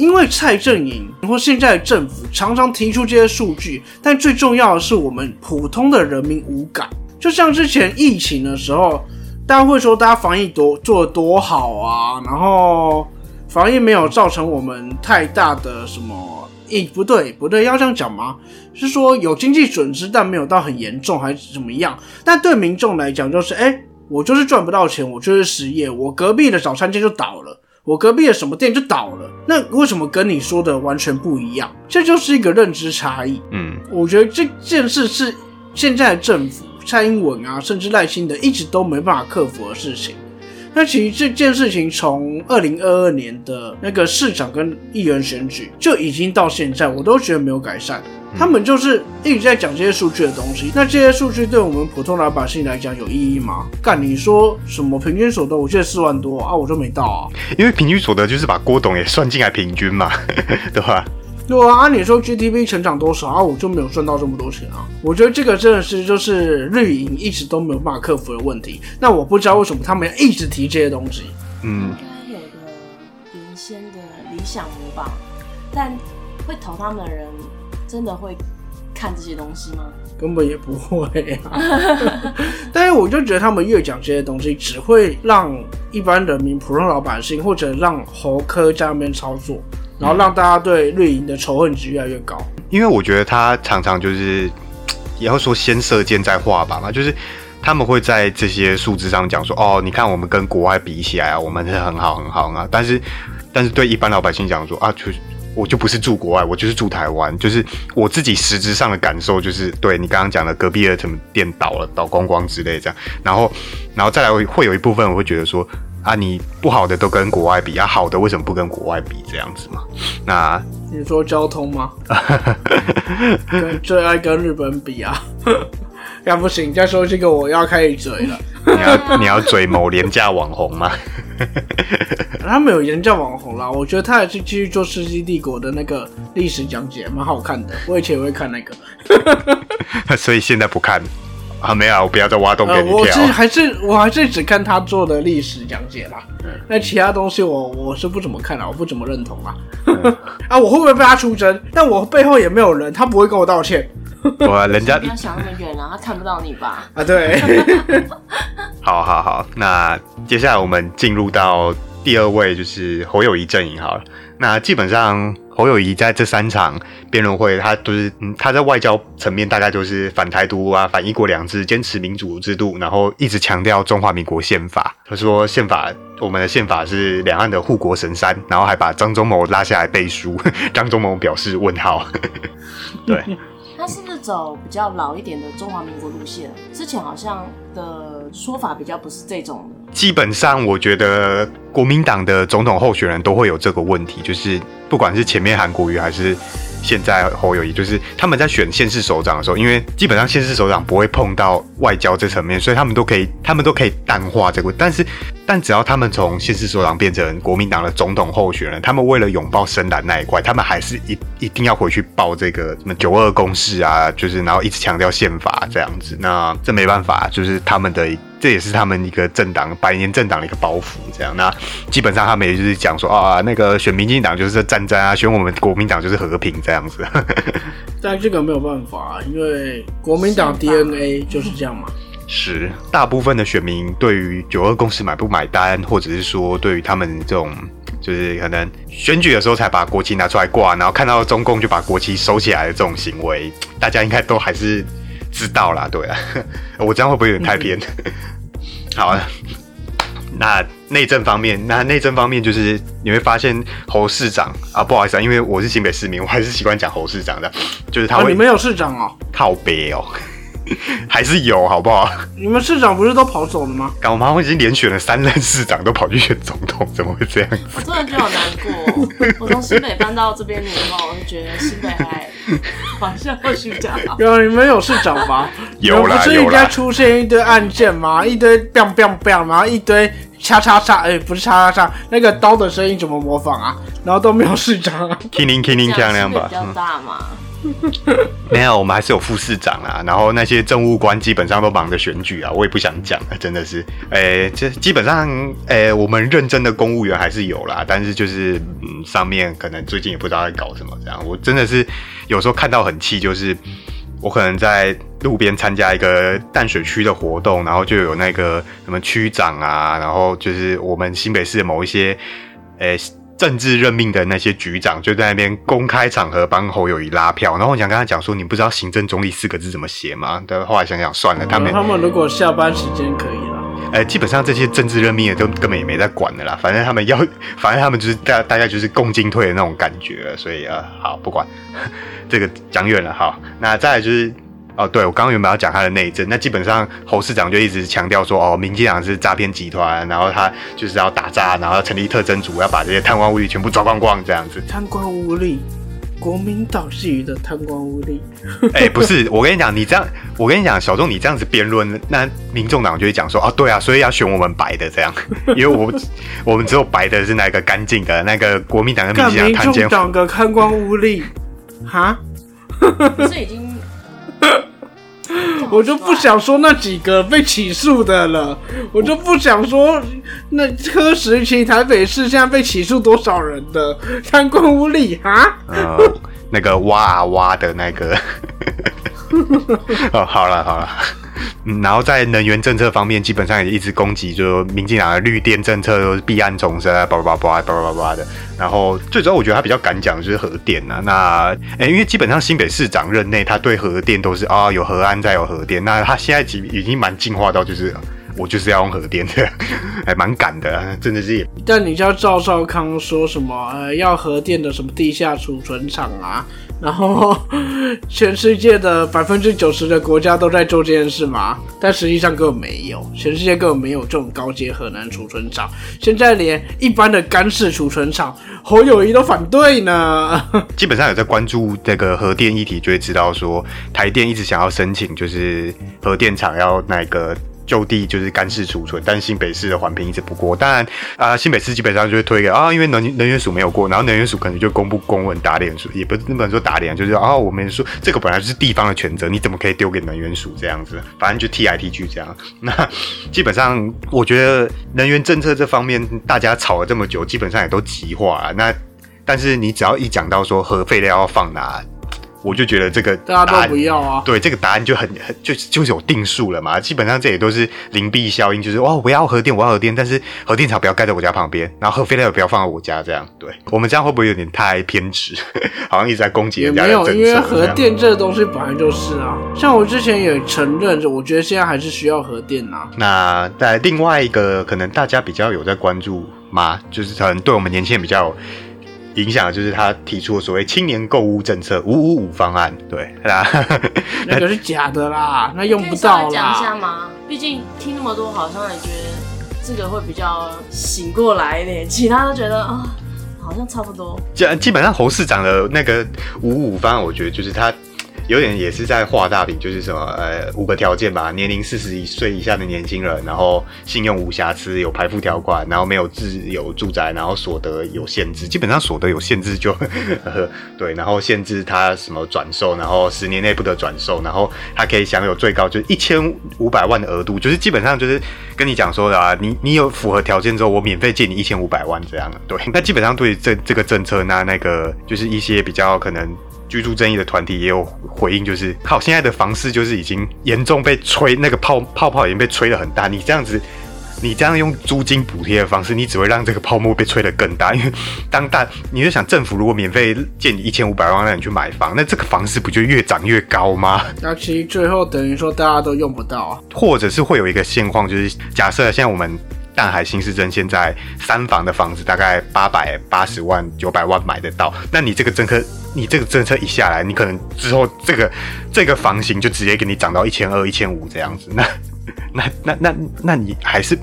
[0.00, 6.88] 因为蔡正营或现在的政府常常提出这些数据，但最重要的是我们普通的人民无感。
[7.19, 9.04] 就像之前疫情的时候，
[9.47, 13.07] 大家会说大家防疫多做的多好啊，然后
[13.47, 16.49] 防疫没有造成我们太大的什么？
[16.71, 18.37] 咦，不对不对，要这样讲吗？
[18.73, 21.99] 是说有经济损失，但没有到很严重还是怎么样？
[22.25, 23.78] 但对民众来讲，就是哎，
[24.09, 27.60] 我就是赚不到钱，我就是失业，我隔壁的早餐店就倒了。
[27.90, 31.69] 我隔壁的什么店就倒了，那为什么跟你说的完全不一样？
[31.88, 33.43] 这就是一个认知差异。
[33.50, 35.34] 嗯，我觉得这件事是
[35.75, 40.15] 现在的政府蔡英文啊，甚至赖清德一直都没办法克服的事情。
[40.73, 48.00] 那其实这件事情从二零二二年的那个市长跟议员选举就已经到现在，我都觉得没有改善。
[48.38, 53.66] 他们就是一直在讲这些数据的东西，那这些数据对我们普通老百姓来讲有意义吗？
[53.82, 55.56] 干，你说什么平均所得？
[55.56, 57.28] 我记得四万多啊，我就没到啊。
[57.58, 60.10] 因为平均所得就是把郭董也算进来平均嘛，
[60.73, 61.04] 对吧？
[61.49, 63.43] 对啊，按你说 GDP 成长多少啊？
[63.43, 64.86] 我就没有赚到这么多钱啊。
[65.02, 68.80] 我觉得这个真的是就是绿营一直都没有办法克服的问题。
[69.00, 71.25] 那我不知道为什么他们要一直提这些东西。
[71.64, 72.47] 嗯，应该有个
[73.34, 73.99] 原先的
[74.30, 75.10] 理想模吧，
[75.75, 75.90] 但
[76.47, 77.26] 会投他们的人。
[77.91, 78.37] 真的会
[78.95, 79.87] 看这些东西吗？
[80.19, 81.07] 根本也不会
[81.45, 81.59] 啊！
[82.73, 85.59] 但是我就觉得他们越讲这些东西，只会让
[85.91, 89.59] 一般人民、普通老百姓，或者让侯科在那边操作，
[89.99, 92.37] 然后让大家对绿营的仇恨值越来越高。
[92.69, 94.49] 因为我觉得他常常就是，
[95.19, 97.13] 也要说先射箭再画靶嘛，就是
[97.63, 102.69] 他们会在这些数字上讲说，哦，你看我们跟国外比起来啊，我们是很好很好啊。
[102.71, 103.00] 但是，
[103.55, 105.11] 但是对一般老百姓讲说啊，就。
[105.60, 107.36] 我就不是住国外，我就是住台湾。
[107.38, 112.96] 就是我自己实质上的感受，就是对你刚刚讲的隔壁的什么店倒了、倒光光之类这样。
[113.23, 113.52] 然后，
[113.94, 115.66] 然后再来会有一部分我会觉得说
[116.02, 119.82] 啊，你不好的都跟国外比啊，好的为什么不跟国外比这样子嘛？
[120.25, 121.90] 那你说交通吗？
[123.82, 125.23] 最爱跟日本比啊？
[126.25, 128.38] 要不行，再说这个我要开始嘴了。
[128.66, 130.90] 你要你要嘴某廉价网红吗？
[132.41, 137.75] 他没有人叫网红啦，我觉得他还是继续做《世纪帝国》的那个历史讲解，蛮好看的。
[137.87, 138.75] 我以前也会看那个，
[140.17, 141.03] 所以现在不看
[141.60, 141.75] 啊？
[141.75, 142.99] 没有，我不要再挖洞给你跳。
[142.99, 146.23] 我是还是我还是只看他做的历史讲解啦。
[146.66, 149.54] 那其他东西我我是不怎么看了，我不怎么认同啊。
[150.49, 151.60] 啊，我会不会被他出征？
[151.73, 153.88] 但我背后也没有人，他不会跟我道歉。
[154.40, 156.84] 我人家不要想那么远啊，他看不到你吧？
[156.94, 157.40] 啊，对。
[158.82, 164.02] 好好好，那接下来我们进入到第二位，就是侯友谊阵营好了。
[164.38, 174.96] 那基本上侯友谊在这三场辩论会，他都是嗯他在外交层面大概就是反台独啊，反一国两制，坚持民主制度，然后一直强调中华民国宪法。
[175.04, 180.34] 他说宪法，我们的宪法是两岸的护国神山，然后还把张忠谋拉下来背书。
[180.73, 182.06] 张忠谋表示问号。
[183.06, 183.23] 对。
[183.76, 186.50] 他是不是走比较老一点的中华民国路线？
[186.70, 189.93] 之前好像的说法比较不是这种的。
[189.93, 196.37] 基本上，我觉得国民党的总统候选人都会有这个问题，就是不管是前面韩国瑜还是
[196.83, 204.73] 现在侯友谊，就是他们在选县市首长的时候，因为基本上县市首长不会碰到外交这层面，所以他们都可以，他们都可以淡化这个。
[204.78, 205.04] 但是，
[205.45, 216.17] 但只要他们从县市首长变成国民党的总统候选人，他们为了拥抱深蓝那一块，他们还是一一定要回去报这个什么九二共识啊，就是然后一直强调宪法这样子。
[216.21, 218.08] 那这没办法，就是他们的。
[218.42, 221.36] 这也是他们一个政党百年政党的一个包袱，这样。
[221.36, 221.54] 那
[221.90, 227.06] 基本上他们也就是讲说啊，那个选民进党就是战争啊，选我们国民党就是和平这样子。
[228.00, 231.86] 但这个没有办法，因为国民党 DNA 就是这样嘛。
[232.26, 237.52] 是，大部分的选民对于九二共识买不买单，或者是说对于他们这种
[238.00, 244.82] 就是可能选举的时候才把国旗拿出来挂，然后看到中共就把国旗收起来的这种行为，大家应该都还是。
[245.30, 246.16] 知道啦，对啊，
[246.78, 247.78] 我这样会不会有点太偏？
[248.97, 249.21] 好啊，
[250.38, 257.50] 那内政方面，那内政方面就是你会发现侯市长啊，不好意思啊，因为我是新北市民，我还是习惯讲侯市长的，
[257.90, 260.04] 就是他会，你们有市长哦，靠北哦。
[261.08, 262.08] 还是有，好不好？
[262.36, 263.90] 你们市长不是都跑走了吗？
[264.00, 267.50] 干我妈我已经连选了三任市长，都跑去选总统，怎么会这样？
[267.75, 269.08] 我真的觉得好难过。
[269.40, 272.30] 我从新北搬到这边以后，我就觉得新北还
[272.99, 274.17] 好像不许比较好。
[274.19, 275.49] 有你们有事找吗？
[275.80, 278.25] 有啦，不是应该出现一堆案件吗？
[278.25, 280.10] 一堆 biang biang biang，然后一堆
[280.41, 283.76] 叉叉叉，哎，不是叉叉叉，那个刀的声音怎么模仿啊？
[284.05, 285.09] 然后都没有市长。
[285.31, 286.47] Killing Killing 这样吧。
[286.49, 287.26] 比较大嘛。
[288.50, 290.03] 没有，我们还是有副市长啊。
[290.07, 293.85] 然后那些政务官基本上都忙着选举啊，我也不想讲了， 真的是。
[294.09, 295.29] 诶，这基本上，
[295.67, 301.23] 诶，我们认真的公务员还是有啦，但是就是嗯，上面可能最近也不知道在搞什么这样。
[301.26, 301.87] 我真的是
[302.29, 303.55] 有时候看到很气，就是
[304.23, 312.17] 我可能在路边参加一个淡水区的活动，然后就有那个什么区长啊，然后就是我们新北市的某一些
[312.78, 312.99] 诶。
[313.41, 320.45] 政治任命的那些局长就在那边公开场合帮侯友谊拉票，然后我想跟他讲说，你不知道“行政总理”四个字怎么写吗？
[320.47, 323.40] 但后来想想算了，他们他们如果下班时间可以，
[323.93, 327.17] 呃，基本上这些政治任命的都根本也没在管的啦，反正他们要，
[327.59, 331.47] 反正他们就是大大家就是共进退的那种感觉，所以啊，好不管
[332.29, 334.33] 这个讲远了，好，那再来就是。
[334.76, 344.63] 哦，对，我刚刚原本要讲他的内政，那基本上侯市长就一直强调说，哦，民进党是诈骗集团，然后他就是要打诈，然后成立特征组，要把这些贪官污吏全部抓光光，这样子。
[344.67, 345.59] 贪官污吏，
[346.21, 348.21] 国民党系的贪官污吏。
[348.75, 350.06] 哎，不是，我跟你讲，你这样，
[350.37, 355.13] 我跟你讲，小众，你这样子辩论，那民众党就会讲说，啊，对啊，所以要选我们白的这样，
[355.56, 355.93] 因为我
[356.45, 361.23] 我们只有白的是那个干净的，那个国民党跟民进党贪党的贪官污吏，
[361.85, 362.19] 哈？
[363.17, 363.70] 不是已经。
[365.71, 368.59] 我就不想说那几个被起诉的了，
[368.93, 370.00] 我就不想说
[370.50, 373.97] 那车时期台北市现在被起诉多少人的
[374.28, 375.59] 贪官污吏啊？
[376.50, 378.17] 那个挖啊挖的那个。
[380.13, 380.89] 哦，好了好了。
[381.65, 388.26] 嗯然后在能源政策方面，基本上也一直攻击，就民进党的绿电政策都是避案重生啊，叭叭叭叭叭叭叭的。
[388.59, 391.00] 然后最主要，我觉得他比较敢讲的就是核电呐。
[391.05, 395.83] 那诶，因为基本上新北市长任内，他对核电都是啊有核安再有核电。
[395.85, 397.95] 那他现在已已经蛮进化到就是
[398.41, 399.47] 我就是要用核电的，
[400.07, 401.47] 还蛮敢的，真的是。
[401.67, 406.47] 但你叫赵少康说什么呃要核电的什么地下储存厂啊？
[406.81, 407.37] 然后，
[408.09, 411.59] 全世界的百分之九十的国家都在做这件事吗？
[411.79, 415.71] 但实际上根本没有，全世界根本没有这种高阶核能储存厂。
[416.00, 420.43] 现在连一般的干式储存厂，侯友谊都反对呢。
[420.75, 427.37] 基本上有在关注这个核电议题，就会知道说，台电一直想要申请，就是核电厂要那个。
[427.71, 430.56] 就地就是干式储存，但是新北市的环评一直不过。
[430.56, 430.85] 当然
[431.17, 441.00] 啊，新北市基本上就会推给啊，因为能能源署没有过，然后能源署可能就公布公文打脸，也不是不能说打脸，就是啊，我们说这个本来就是地方的权责，你怎么可以丢给能源署这样子？
[441.21, 442.37] 反正就踢来踢去这样。
[442.59, 442.73] 那
[443.30, 448.52] 基本上我觉得能源政策这方面大家吵了这么久，基本上也都极化了。
[448.54, 448.75] 那
[449.25, 451.80] 但是你只要一讲到说核废料要放哪？
[452.43, 456.81] 我就觉得这个大家都不要啊，对这个答案就很很就就是有定数了嘛。
[456.81, 463.26] 基本上这也都是灵璧效应，就是哦，我要核电，我要核电，但是核电厂不要盖在我家旁边，然后核废料也不要放在我家，这样。
[463.39, 465.35] 对我们这样会不会有点太偏执？
[465.91, 469.37] 好像一直在攻击人家没有，因为核电这个东西本来就是啊。
[469.55, 472.89] 像我之前也承认，我觉得现在还是需要核电啊。
[472.97, 476.81] 那在另外一个可能大家比较有在关注吗？
[476.91, 478.35] 就是可能对我们年轻人比较。
[479.23, 483.15] 影响就是他提出的所谓青年购物政策五五五方案，对，
[484.26, 486.30] 那个是假的啦， 那用不到啦。
[486.30, 487.09] 讲一下吗？
[487.28, 492.85] 毕竟听那么多，好像也觉得这个会比较醒过来一点，其他都觉得啊。
[493.43, 494.21] 好像差不多。
[494.33, 496.06] 基基本上侯市长的那个
[496.43, 497.73] 五五方案，我觉得就是他。
[498.30, 509.76] 有点也是在画大饼，就是什么呃五个条件吧，年龄四十一岁以下的年轻人，然后信用无瑕疵，有排付条款，然后没有自有住宅，然后所得有限制，基本上所得有限制就
[510.78, 518.23] 对，然后限制他什么转售，然后十年内不得转售，然后他可以享有最高就是一千五百万的额度，就是基本上就是
[518.54, 526.32] 跟你讲说的啊，你你有符合条件之后，我免费借你一千五百万这样，对，那基本上对这这个政策，那那个就是一些比较可能。
[526.71, 533.09] 居住争议的团体也有回应，就是靠现在的房市就是已经严重被吹，那个泡泡泡已经被吹得很大。
[533.09, 533.61] 你这样子，
[534.23, 537.75] 你这样用租金补贴的方式，你只会让这个泡沫被吹得更大。
[537.75, 537.93] 因为
[538.30, 544.04] 当大，你就想政府如果免费借你一千五百万让你去买房，那这个房市不就越涨越高吗？
[544.23, 549.37] 那其实最后等于说大家都用不到啊，或者是会有一个现况，就是假设现在我们。
[549.75, 555.63] 淡海新市镇现在三房的房子大概八百八十万九百万买得到，那你这个政策，
[555.95, 558.30] 你这个政策一下来，你可能之后这个
[558.73, 561.65] 这个房型就直接给你涨到一千二一千五这样子， 那
[562.33, 563.99] 那那那那你还是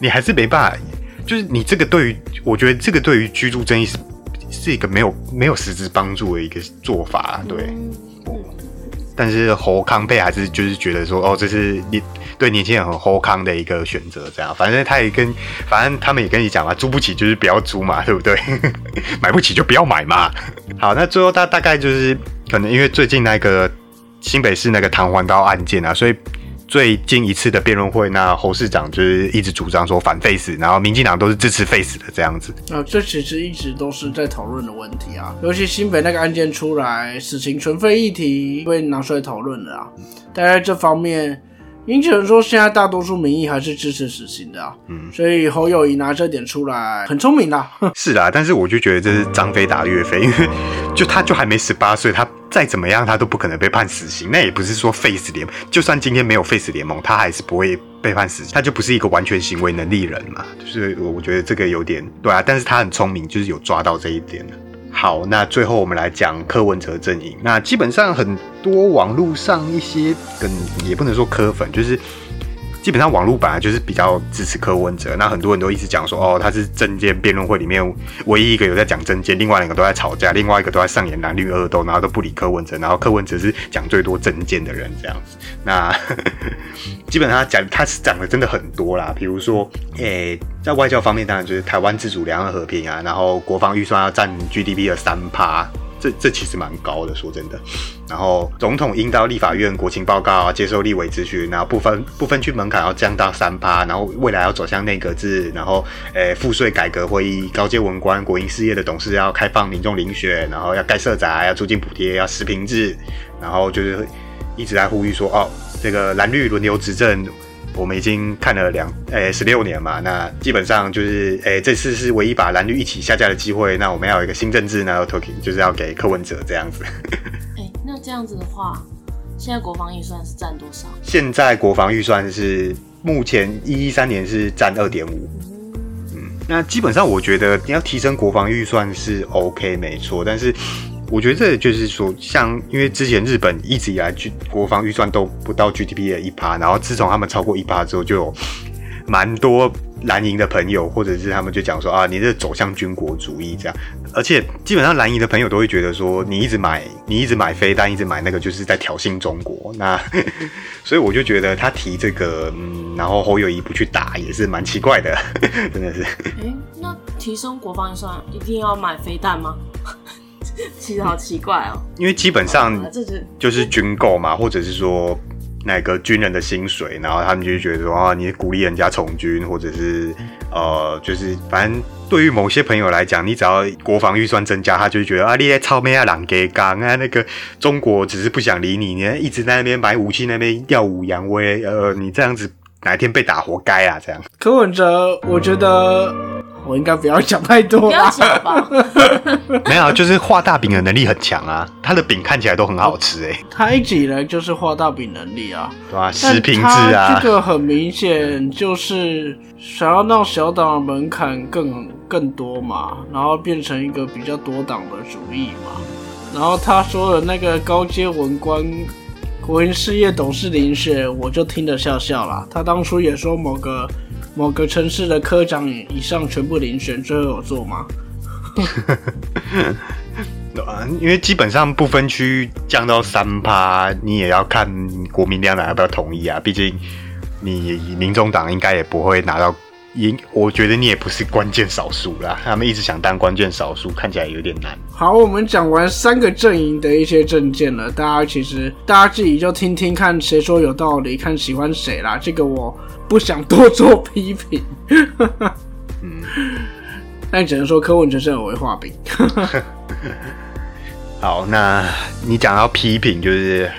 [0.00, 0.78] 你还是没办法，
[1.26, 3.98] 就是你这个对于我觉得这个对于居住争议是
[4.50, 7.74] 是一个没有没有实质帮助的一个做法，对。
[9.16, 12.02] 但是侯康贝还是就是觉得说，哦，这是你
[12.38, 15.32] 对年轻人很侯康的一个选择，这样，反正他也跟，
[15.68, 18.38] 反正他们也跟你讲嘛，租不起就是不要租嘛，对不对？
[19.20, 20.30] 买不起就不要买嘛。
[20.78, 22.16] 好，那最后大大概就是
[22.50, 23.70] 可能因为最近那个
[24.20, 26.14] 新北市那个弹簧刀案件啊，所以。
[26.72, 32.50] 最近一次的辩论会，那侯市长就是一直主张说反 face，然后民进党都是支持 face 的这样子。
[32.72, 39.86] 啊，这其实一直都是在讨论的问题啊，尤其新北那个案件出来，死刑存废议题被拿出来讨论了啊。
[40.32, 41.42] 但在这方面，
[41.86, 44.74] 因此人说现在大多数民意还是支持死刑的啊。
[44.88, 47.66] 嗯，所以侯友谊拿这点出来，很聪明的。
[47.94, 50.48] 是啊，但是我就觉得这是张飞打岳飞，因为
[50.94, 52.26] 就他就还没十八岁，他。
[52.52, 54.28] 再怎么样，他都不可能被判死刑。
[54.30, 58.52] 那也不是说 Face 联盟，就算今天没有 Face 联盟，他还是不会被判死刑。
[58.52, 60.44] 他就不是一个完全行为能力人嘛。
[60.60, 64.44] 就是我觉得这个有点对啊，但是他很聪明，就是有抓到这一点
[64.92, 67.36] 好，那最后我们来讲柯文哲阵营。
[67.42, 70.48] 那基本上很多网络上一些梗
[70.84, 71.98] 也不能说柯粉，就是。
[72.82, 77.82] 基本上网络本来就是比较支持柯文哲，那很多人都一直讲说，哦，他是政见辩论会里面
[78.26, 85.36] 唯一一个有在讲政见，另外两个都在吵架，另外一个都在上演蓝绿恶斗，然后都不理柯文哲，然后柯文哲是讲最多政见的人这样子。
[85.64, 85.94] 那
[87.08, 95.68] 基本上讲他是讲的真的很多啦，比如说，诶，在外交方面当然就是台湾自主、两岸和平啊，然后国防预算要占 GDP 的三趴。
[96.02, 97.56] 这这其实蛮高的，说真的。
[98.08, 112.96] 然后总统应到立法院国情报告，接受立委咨询，然后部分部分区门槛要降到三趴，然后未来要走向内阁制，然后诶赋税改革会议，高阶文官国营事业的董事要开放民众遴选，然后要盖社宅，要租金补贴，要实平制，
[113.40, 114.04] 然后就是
[114.56, 115.48] 一直在呼吁说，哦，
[115.80, 117.24] 这个蓝绿轮流执政。
[117.74, 123.78] 我们已经看了两诶十六年嘛，那基本上就是诶这次是唯一把蓝绿一起下架的机会。
[123.78, 126.84] 那我们要有一个新政治，呢 talking 就是要给柯文哲这样子。
[127.56, 128.82] 哎，那这样子的话，
[129.38, 130.86] 现在国防预算是占多少？
[131.02, 135.28] 现在国防预算是目前一一三年是占二点五。
[136.14, 140.54] 嗯，那基本上我觉得你要提升国防预算是 OK 没错，但是。
[141.12, 148.34] 我觉得这就是说，像因为之前日本一直以来军国防预算都不到 GDP 的一趴，然后自从他们超过一趴之后，就有
[149.06, 149.70] 蛮多
[150.04, 153.76] 蓝营的朋友或者是他们就讲说啊，你这走向军国主义这样，
[154.14, 159.70] 而且基本上蓝营的朋友都会觉得说，你一直买你一直买飞弹，一直买那个就是在挑衅中国。
[159.76, 160.00] 那
[160.82, 165.14] 所以我就觉得他提这个，嗯，然后侯友谊不去打也是蛮奇怪的，
[165.74, 166.02] 真的是。
[166.02, 169.54] 哎，那提升国防预算一定要买飞弹吗？
[170.78, 172.78] 其实好奇怪哦，因为基本上
[173.38, 175.18] 就是军购嘛，或者是说
[175.64, 180.14] 那个军人的薪水，然后他们就觉得说啊，你鼓励人家从军，或者是
[180.50, 187.24] 呃，就是反正对于某些朋友来讲，你只要国防预算增加，他就觉得啊，你在超咩啊，狼给刚啊，那个
[187.58, 194.20] 中国只是不想理你，你一直在那边买武器，那边耀武扬威，呃，你这样子哪一天被打活该啊，这样。
[194.38, 196.31] 柯文哲，我觉得。
[196.64, 198.68] 我应该不要讲太多，不要讲吧。
[199.66, 203.38] 没有，就是画大饼的能力很强啊，他的饼看起来都很好吃哎。
[203.50, 206.10] 他一直以来就是画大饼能力啊，对啊？
[206.12, 215.80] 食品质啊，这个很明显就是想要让小党的门槛更更多嘛，然后变成一个比较多党的主义嘛。
[216.32, 218.64] 然后他说的那个高阶文官
[219.44, 222.46] 国营事业董事林雪，我就听得笑笑了。
[222.50, 223.86] 他当初也说某个。
[224.34, 227.86] 某个城市的科长以上全部遴选，最后有做吗？
[230.66, 234.68] 啊因为基本上不分区降到三趴，你也要看
[235.10, 236.38] 国民两党要不要同意啊。
[236.38, 236.78] 毕竟
[237.40, 239.54] 你民众党应该也不会拿到，
[239.94, 242.38] 应我觉得你也不是关键少数啦。
[242.44, 244.78] 他们一直想当关键少数，看起来有点难。
[244.90, 252.16] 好，我们讲完三个阵营的一些证件了，大家其实大家自己就听听看谁说有道理，看喜欢谁啦。
[252.16, 252.74] 这个我
[253.08, 254.62] 不想多做批评，
[256.02, 256.22] 嗯，
[257.30, 258.92] 但只能说柯文哲是很会画饼。
[261.20, 261.86] 好，那
[262.26, 263.70] 你讲到批评，就是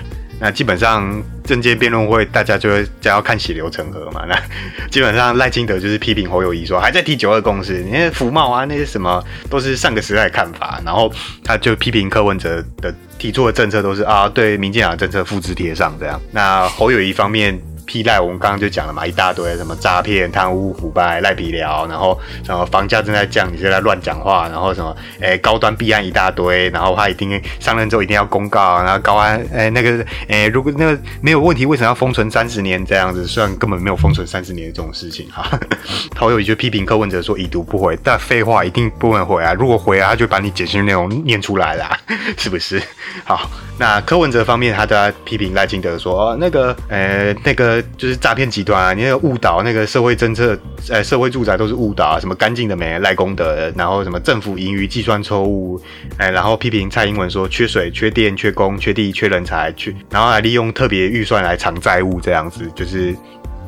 [0.44, 4.26] 那基本上政界辩论会，大家就会就要看血流成河嘛。
[4.28, 4.38] 那
[4.92, 11.10] 基本上赖清德就是批评侯友谊说还在提九二共识，你看服贸啊那些什么都是上个时代的看法，然后
[11.42, 16.20] 他就批评柯文哲的提出的政策都是啊对民进党的政策复制贴上这样。
[16.30, 17.58] 那侯友谊方面。
[17.86, 33.26] 批赖，我们刚刚就讲了嘛，一大堆什么诈骗、贪污、腐败、赖皮聊，然后什么房价正在降，你现在乱讲话，然后什么诶高端弊案一大堆，然后他一定上任之后一定要公告，然后高安诶那个诶如果那个没有问题，为什么要封存三十年这样子？
[33.26, 35.46] 虽然根本没有封存三十年这种事情哈。
[36.14, 39.52] 他有一句批评柯文哲说已读不回，但废话一定不能回啊！
[39.52, 41.98] 如果回啊，他就把你解释内容念出来啦，
[42.38, 42.82] 是不是？
[43.24, 47.73] 好，那柯文哲方面，他在批评赖清德说，那个呃那个。
[47.96, 48.92] 就是诈骗集团啊！
[48.92, 50.58] 你那个误导那个社会政策，
[50.88, 52.20] 呃，社会住宅都是误导啊！
[52.20, 55.80] 什么干净的没赖功德，然后什么政府盈余计算错误，
[56.16, 63.14] 哎，然后批评蔡英文说缺水、缺电、缺工、缺地、缺人才，缺，然后还利用特别预算来偿债务，这样子，就是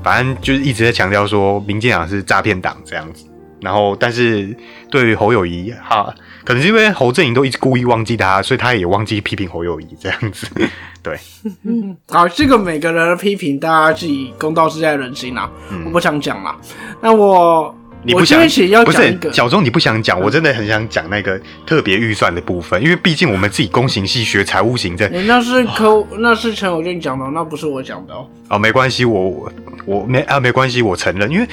[0.03, 3.25] 反正就是一直在强调说民进党是诈骗党这样子。
[3.61, 4.55] 然后，但是
[4.91, 6.15] 对于侯友谊哈，
[6.45, 10.47] 可能是因为侯振营都一直故意忘记他，所以他也忘记批评侯友谊这样子。
[11.03, 11.19] 对，
[12.09, 15.51] 好，这个每个人的批评，大家自己公道自在人心啊，
[15.87, 16.55] 我不想讲啦。
[17.01, 28.29] 那我你不想要不是小钟，你不想讲，我真的很想讲那个特别预算的部分，因为毕竟我们自己公行系学财务行政，那是科， 那是陈友俊讲的，那不是我讲的哦。
[28.51, 29.51] 哦，没关系，我
[29.87, 31.49] 我没啊，没关系，我承认，因为。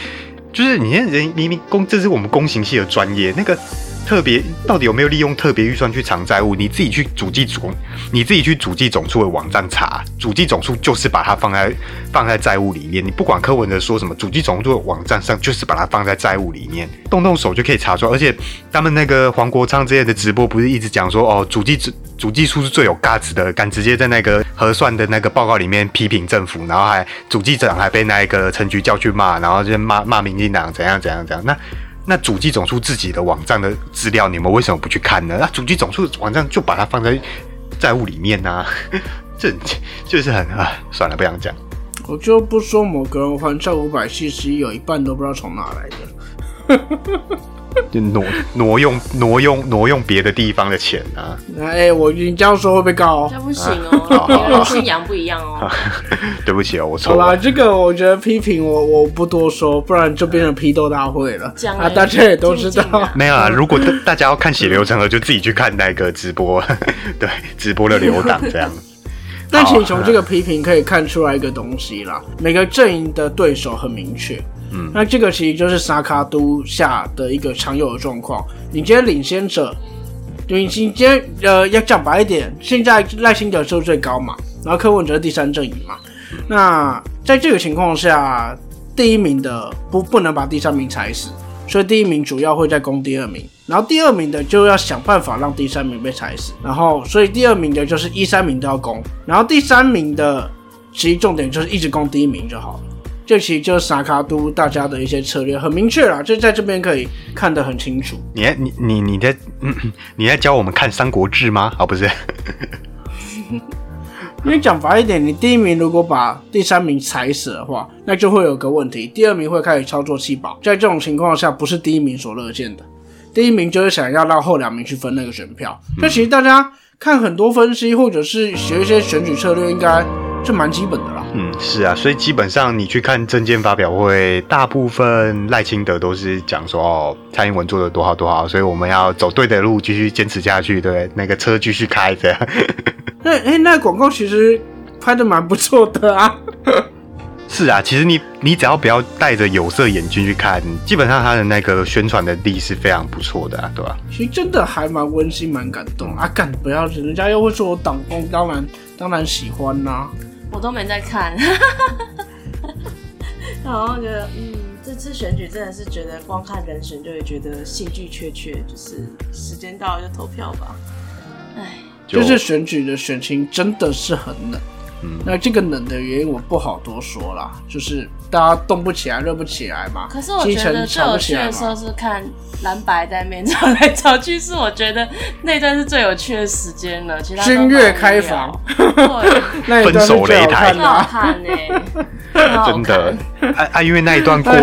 [0.54, 3.58] 就是你看人明明公，这是我们工行系的专业，那个
[4.06, 6.54] 特别到底有没有利用特别预算去偿债务？
[6.54, 7.74] 你自己去主计总，
[8.12, 11.74] 你自己去主计总处的网站查，主计总处就是把它放在
[12.12, 13.04] 放在债务里面。
[13.04, 18.12] 你不管柯文哲说什么，主计总处的网站上就是把它放在债务里面，动动手就可以查出来。
[18.12, 18.36] 而且
[18.72, 31.44] 他们那个黄国昌之类的直播不是一直讲说哦，主计主主计处是最有价值的，敢直接在那个核算的那个报告里面批评政府，然后还主计长还被那一个陈局叫去骂，然后就骂骂民进党怎样怎样怎样。
[31.46, 31.58] 那
[32.06, 35.38] 那主机总数自己的网站的资料，你们为什么不去看呢？
[35.40, 37.20] 那主机总数网站就把它放在
[37.80, 38.66] 债务里面 呢？
[39.38, 39.54] 这
[40.06, 41.54] 就是很啊，算了，不想讲。
[42.06, 45.98] 我就不说某个人还债五百七十一，有一半都不知道从哪来的。
[47.92, 48.24] 就挪
[48.54, 51.36] 挪用挪用挪用别的地方的钱啊！
[51.60, 53.28] 哎，我你这样说会被告？
[53.32, 55.68] 这不行哦，人信仰不一样哦。
[56.46, 57.24] 对不起哦，我错了。
[57.24, 61.48] 好啦，这个我觉得批评我我不多说，不然就变成批斗大会了。
[61.80, 63.10] 啊，大家也都知道。
[63.16, 66.64] 没有啊，如果大家要看血流成河，就自己去看那个直播，
[67.20, 68.70] 对，直播的流档这样。
[69.50, 74.40] 但其实从这个批评可以看出来一个东西啦，每个阵营的对手很明确。
[74.74, 78.44] 嗯，那这个其实就是萨卡都下的一个常有的状况。
[78.72, 79.76] 你今天领先者，
[80.48, 85.96] 你今天呃要讲白一点，现在赖清德收最高嘛，然后柯文哲第三阵营嘛。
[86.48, 88.58] 那在这个情况下，
[88.96, 91.30] 第一名的不不能把第三名踩死，
[91.68, 100.50] 所以第一名主要会在攻第二名，然后第二名的就要想办法让第三名被踩死，然后所以第二名的就是一三名都要攻，然后第三名的
[100.92, 102.93] 其实重点就是一直攻第一名就好了。
[103.26, 108.18] 这其实就是萨卡都大家的一些策略很明确啦，就在这边可以看得很清楚。
[108.34, 109.36] 你你你你在
[110.18, 111.72] 你在教我们看《三国志》吗？
[111.80, 112.10] 哦，不是。
[114.46, 120.60] 因为讲白一点，你第一名如果把第三名踩死的话，那就会有个问题，第二名会开始操作弃保。
[120.62, 122.84] 在这种情况下，不是第一名所乐见的。
[123.34, 125.80] 第一名就是想要让后两名去分那个选票。
[126.02, 130.04] 那其实大家看很多分析，或者是学一些选举策略，应该。
[130.46, 131.13] 这蛮基本的啦。
[131.36, 142.36] 嗯，是啊，所以基本上你去看证件发表会，大部分赖清德都是讲说哦，蔡英文做的多好多好，所以我们要走对的路，继续坚持下去，对，那个车继续开着。
[143.24, 144.62] 那哎，那广告其实
[145.02, 146.36] 拍的蛮不错的啊。
[147.50, 153.98] 是啊，其实你你只要不要戴着有色眼镜去看，基本上他的那个宣传的力是非常不错的啊，对吧？
[154.12, 156.30] 其实真的还蛮温馨、蛮感动啊！
[156.34, 158.66] 干不要人家又会说我党风，当然
[158.98, 160.08] 当然喜欢呐。
[160.54, 161.36] 我都没在看，
[163.66, 170.76] 然后觉得嗯，这这次选举真的是觉得光看人选就会觉得兴趣缺缺，就是时间到了就投票吧。
[171.58, 174.62] 哎，就是选举的选情真的是很冷。
[175.04, 180.08] 嗯，那这个冷的原因我不好多说啦，就是大家动不起来、热不起来嘛。
[180.10, 182.24] 可是我觉得最有趣的时候是看
[182.64, 185.08] 蓝白在面吵来吵去，是我觉得
[185.42, 187.22] 那段是最有趣的时间了。
[187.22, 190.48] 其他君越开房，对， 那一段是最好
[191.04, 191.82] 看的，
[192.66, 193.16] 真的。
[193.56, 193.84] 啊啊！
[193.84, 194.54] 因为那一段过，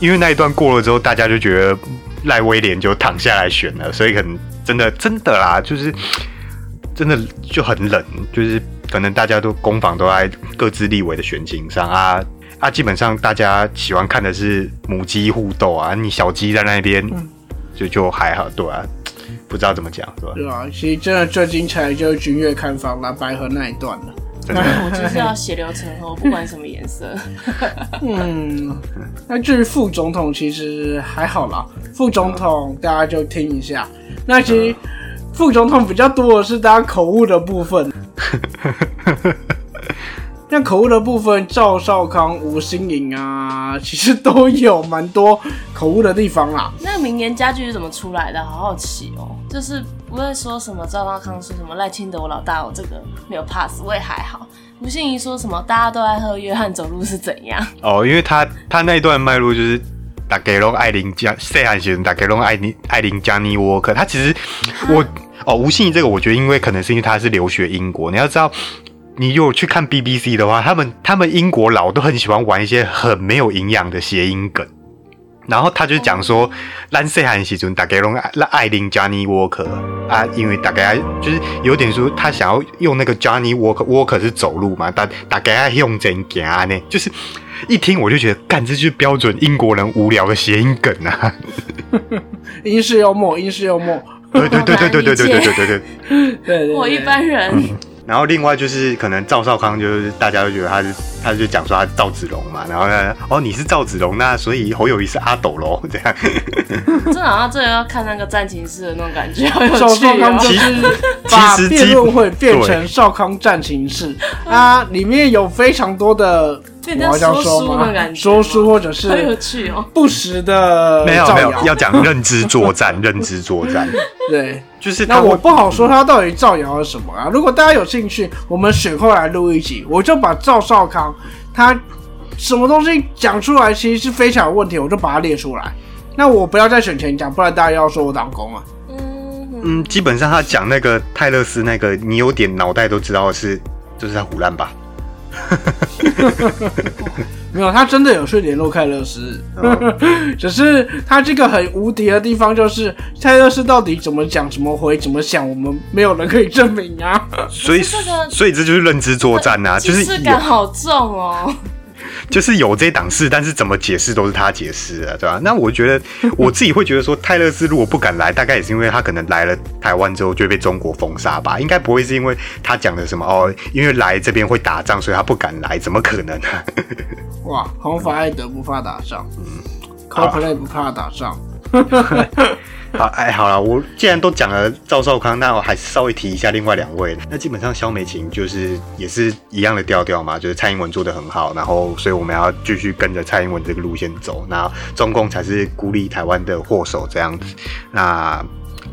[0.00, 1.78] 因为那一段过了之后，大家就觉得
[2.24, 5.94] 赖威廉就躺下来选了，所以可能真的真的啦，就是
[7.00, 8.60] 真的就很冷，就是。
[8.90, 12.20] 可能大家都攻防都在各自立委的选情上啊
[12.58, 17.08] 啊，基本上大家喜欢看的是母鸡互斗啊，你小鸡在那边
[17.72, 18.84] 就就还好，对啊，
[19.46, 20.32] 不知道怎么讲，是吧？
[20.34, 24.06] 对啊，其实真的最精彩就是君越看房蓝白河那一段了。
[24.48, 27.14] 我就是要血流成河，不管什么颜色。
[28.02, 28.76] 嗯，
[29.28, 33.86] 那至于副总统其实还好啦，副总统大家就听一下。
[34.26, 34.74] 那其实
[35.32, 37.92] 副总统比较多的是大家口误的部分。
[40.52, 45.38] 那口误的部分，赵少康、吴新颖啊，其实都有蛮多
[45.72, 46.72] 口误的地方啦。
[46.80, 48.44] 那个名言佳句是怎么出来的？
[48.44, 49.36] 好好奇哦。
[49.48, 54.44] 就是不会说什么赵少康说什么赖清德我老大，我这个没有 pass，我也还好。
[54.80, 57.64] 吴欣怡说什么大家都爱喝约翰走路是怎样？
[57.80, 59.80] 哦，因为他他那一段脉络就是
[60.30, 64.34] 打给龙艾琳加塞罕先生，打给龙艾琳艾琳加尼沃克，他其实
[64.88, 65.04] 我。
[65.46, 68.10] 哦，吴信怡这个，我觉得因为可能是因为他是留学英国。
[68.10, 68.52] 你要知道，
[69.16, 74.66] 你如果去看 BBC 的话，他们他们英国佬都很喜欢玩一些很没有营养的谐音梗。
[75.50, 76.48] 然后他就讲说，
[76.90, 79.66] 咱细汉西尊大概用那艾琳 Johnny Walker
[80.08, 87.10] 啊，因为大概就是有点说他想要用那个 Johnny Walker Walker 是走路嘛，但大概用真行呢，就是
[87.68, 91.34] 一听我就觉得，干这就是标准英国人无聊的谐音梗啊，
[92.62, 94.00] 英式幽默，英式幽默。
[94.32, 97.50] 对对对对对对对对对对对，我 一般人。
[98.10, 100.92] 然后另外就是可能赵少康就是大家都觉得他是，
[101.22, 106.16] 他就讲说他赵子龙嘛，然后呢，哦你是赵子龙，那所以侯友谊是阿斗喽， 这样。
[107.04, 109.48] 真的好像这个要看那个战情室的那种感觉，
[109.78, 110.74] 赵少康其实
[111.30, 114.12] 把辩论会变成少康战情室
[114.44, 116.60] 啊，里面有非常多的。
[117.10, 117.92] 我要说吗？
[118.14, 119.36] 说书或者是
[119.92, 123.88] 不时的 没有没有要讲认知作战，认知作战。
[124.30, 127.28] 对，就是那我不好说他到底造谣了什么啊？
[127.32, 131.14] 如果大家有兴趣，我们选后来录一集，我就把赵少康
[131.52, 131.78] 他
[132.38, 135.72] 什么东西讲出来，其实是非常有问题，我就把它列出来。
[136.16, 138.62] 那我不要再选前讲，不然大家要说我当工啊。
[138.88, 143.60] 嗯嗯，基本上他讲那个泰勒斯那个，你有点脑袋都知道是
[143.98, 144.72] 就是在胡乱吧。
[147.52, 149.42] 没有，他真的有去联络泰勒斯，
[150.38, 157.20] 只是他这个很无敌的地方就是泰勒斯到底怎么讲、怎么回、怎么想，我们没有人可以证明啊。
[157.48, 161.52] 所以，这个，所以这就是认知作战啊，就是仪感好重哦。
[162.30, 165.40] 就是有这档事，但是怎么解释都是他解释的，对吧？
[165.42, 166.04] 那我觉得
[166.38, 176.48] 我自己会觉得说，泰勒斯如果不敢来，大概也是因为他可能来了台湾之后就被中国封杀吧，应该不会是因为他讲的什么哦，因为来这边会打仗，所以他不敢来，怎么可能呢？
[177.46, 181.36] 哇，红发艾德不怕打仗，嗯，cosplay 不怕打仗。
[182.92, 187.16] 好，哎，好了，我既然都讲了赵少康，那我还是稍微提一下另外两位。
[187.30, 194.44] 那基本上肖美琴就是也是一样的调调嘛，就是蔡英文做的很好，然后所以我们要继续跟着蔡英文这个路线走。
[194.48, 197.54] 那中共才是孤立台湾的祸首这样子。
[197.92, 198.44] 那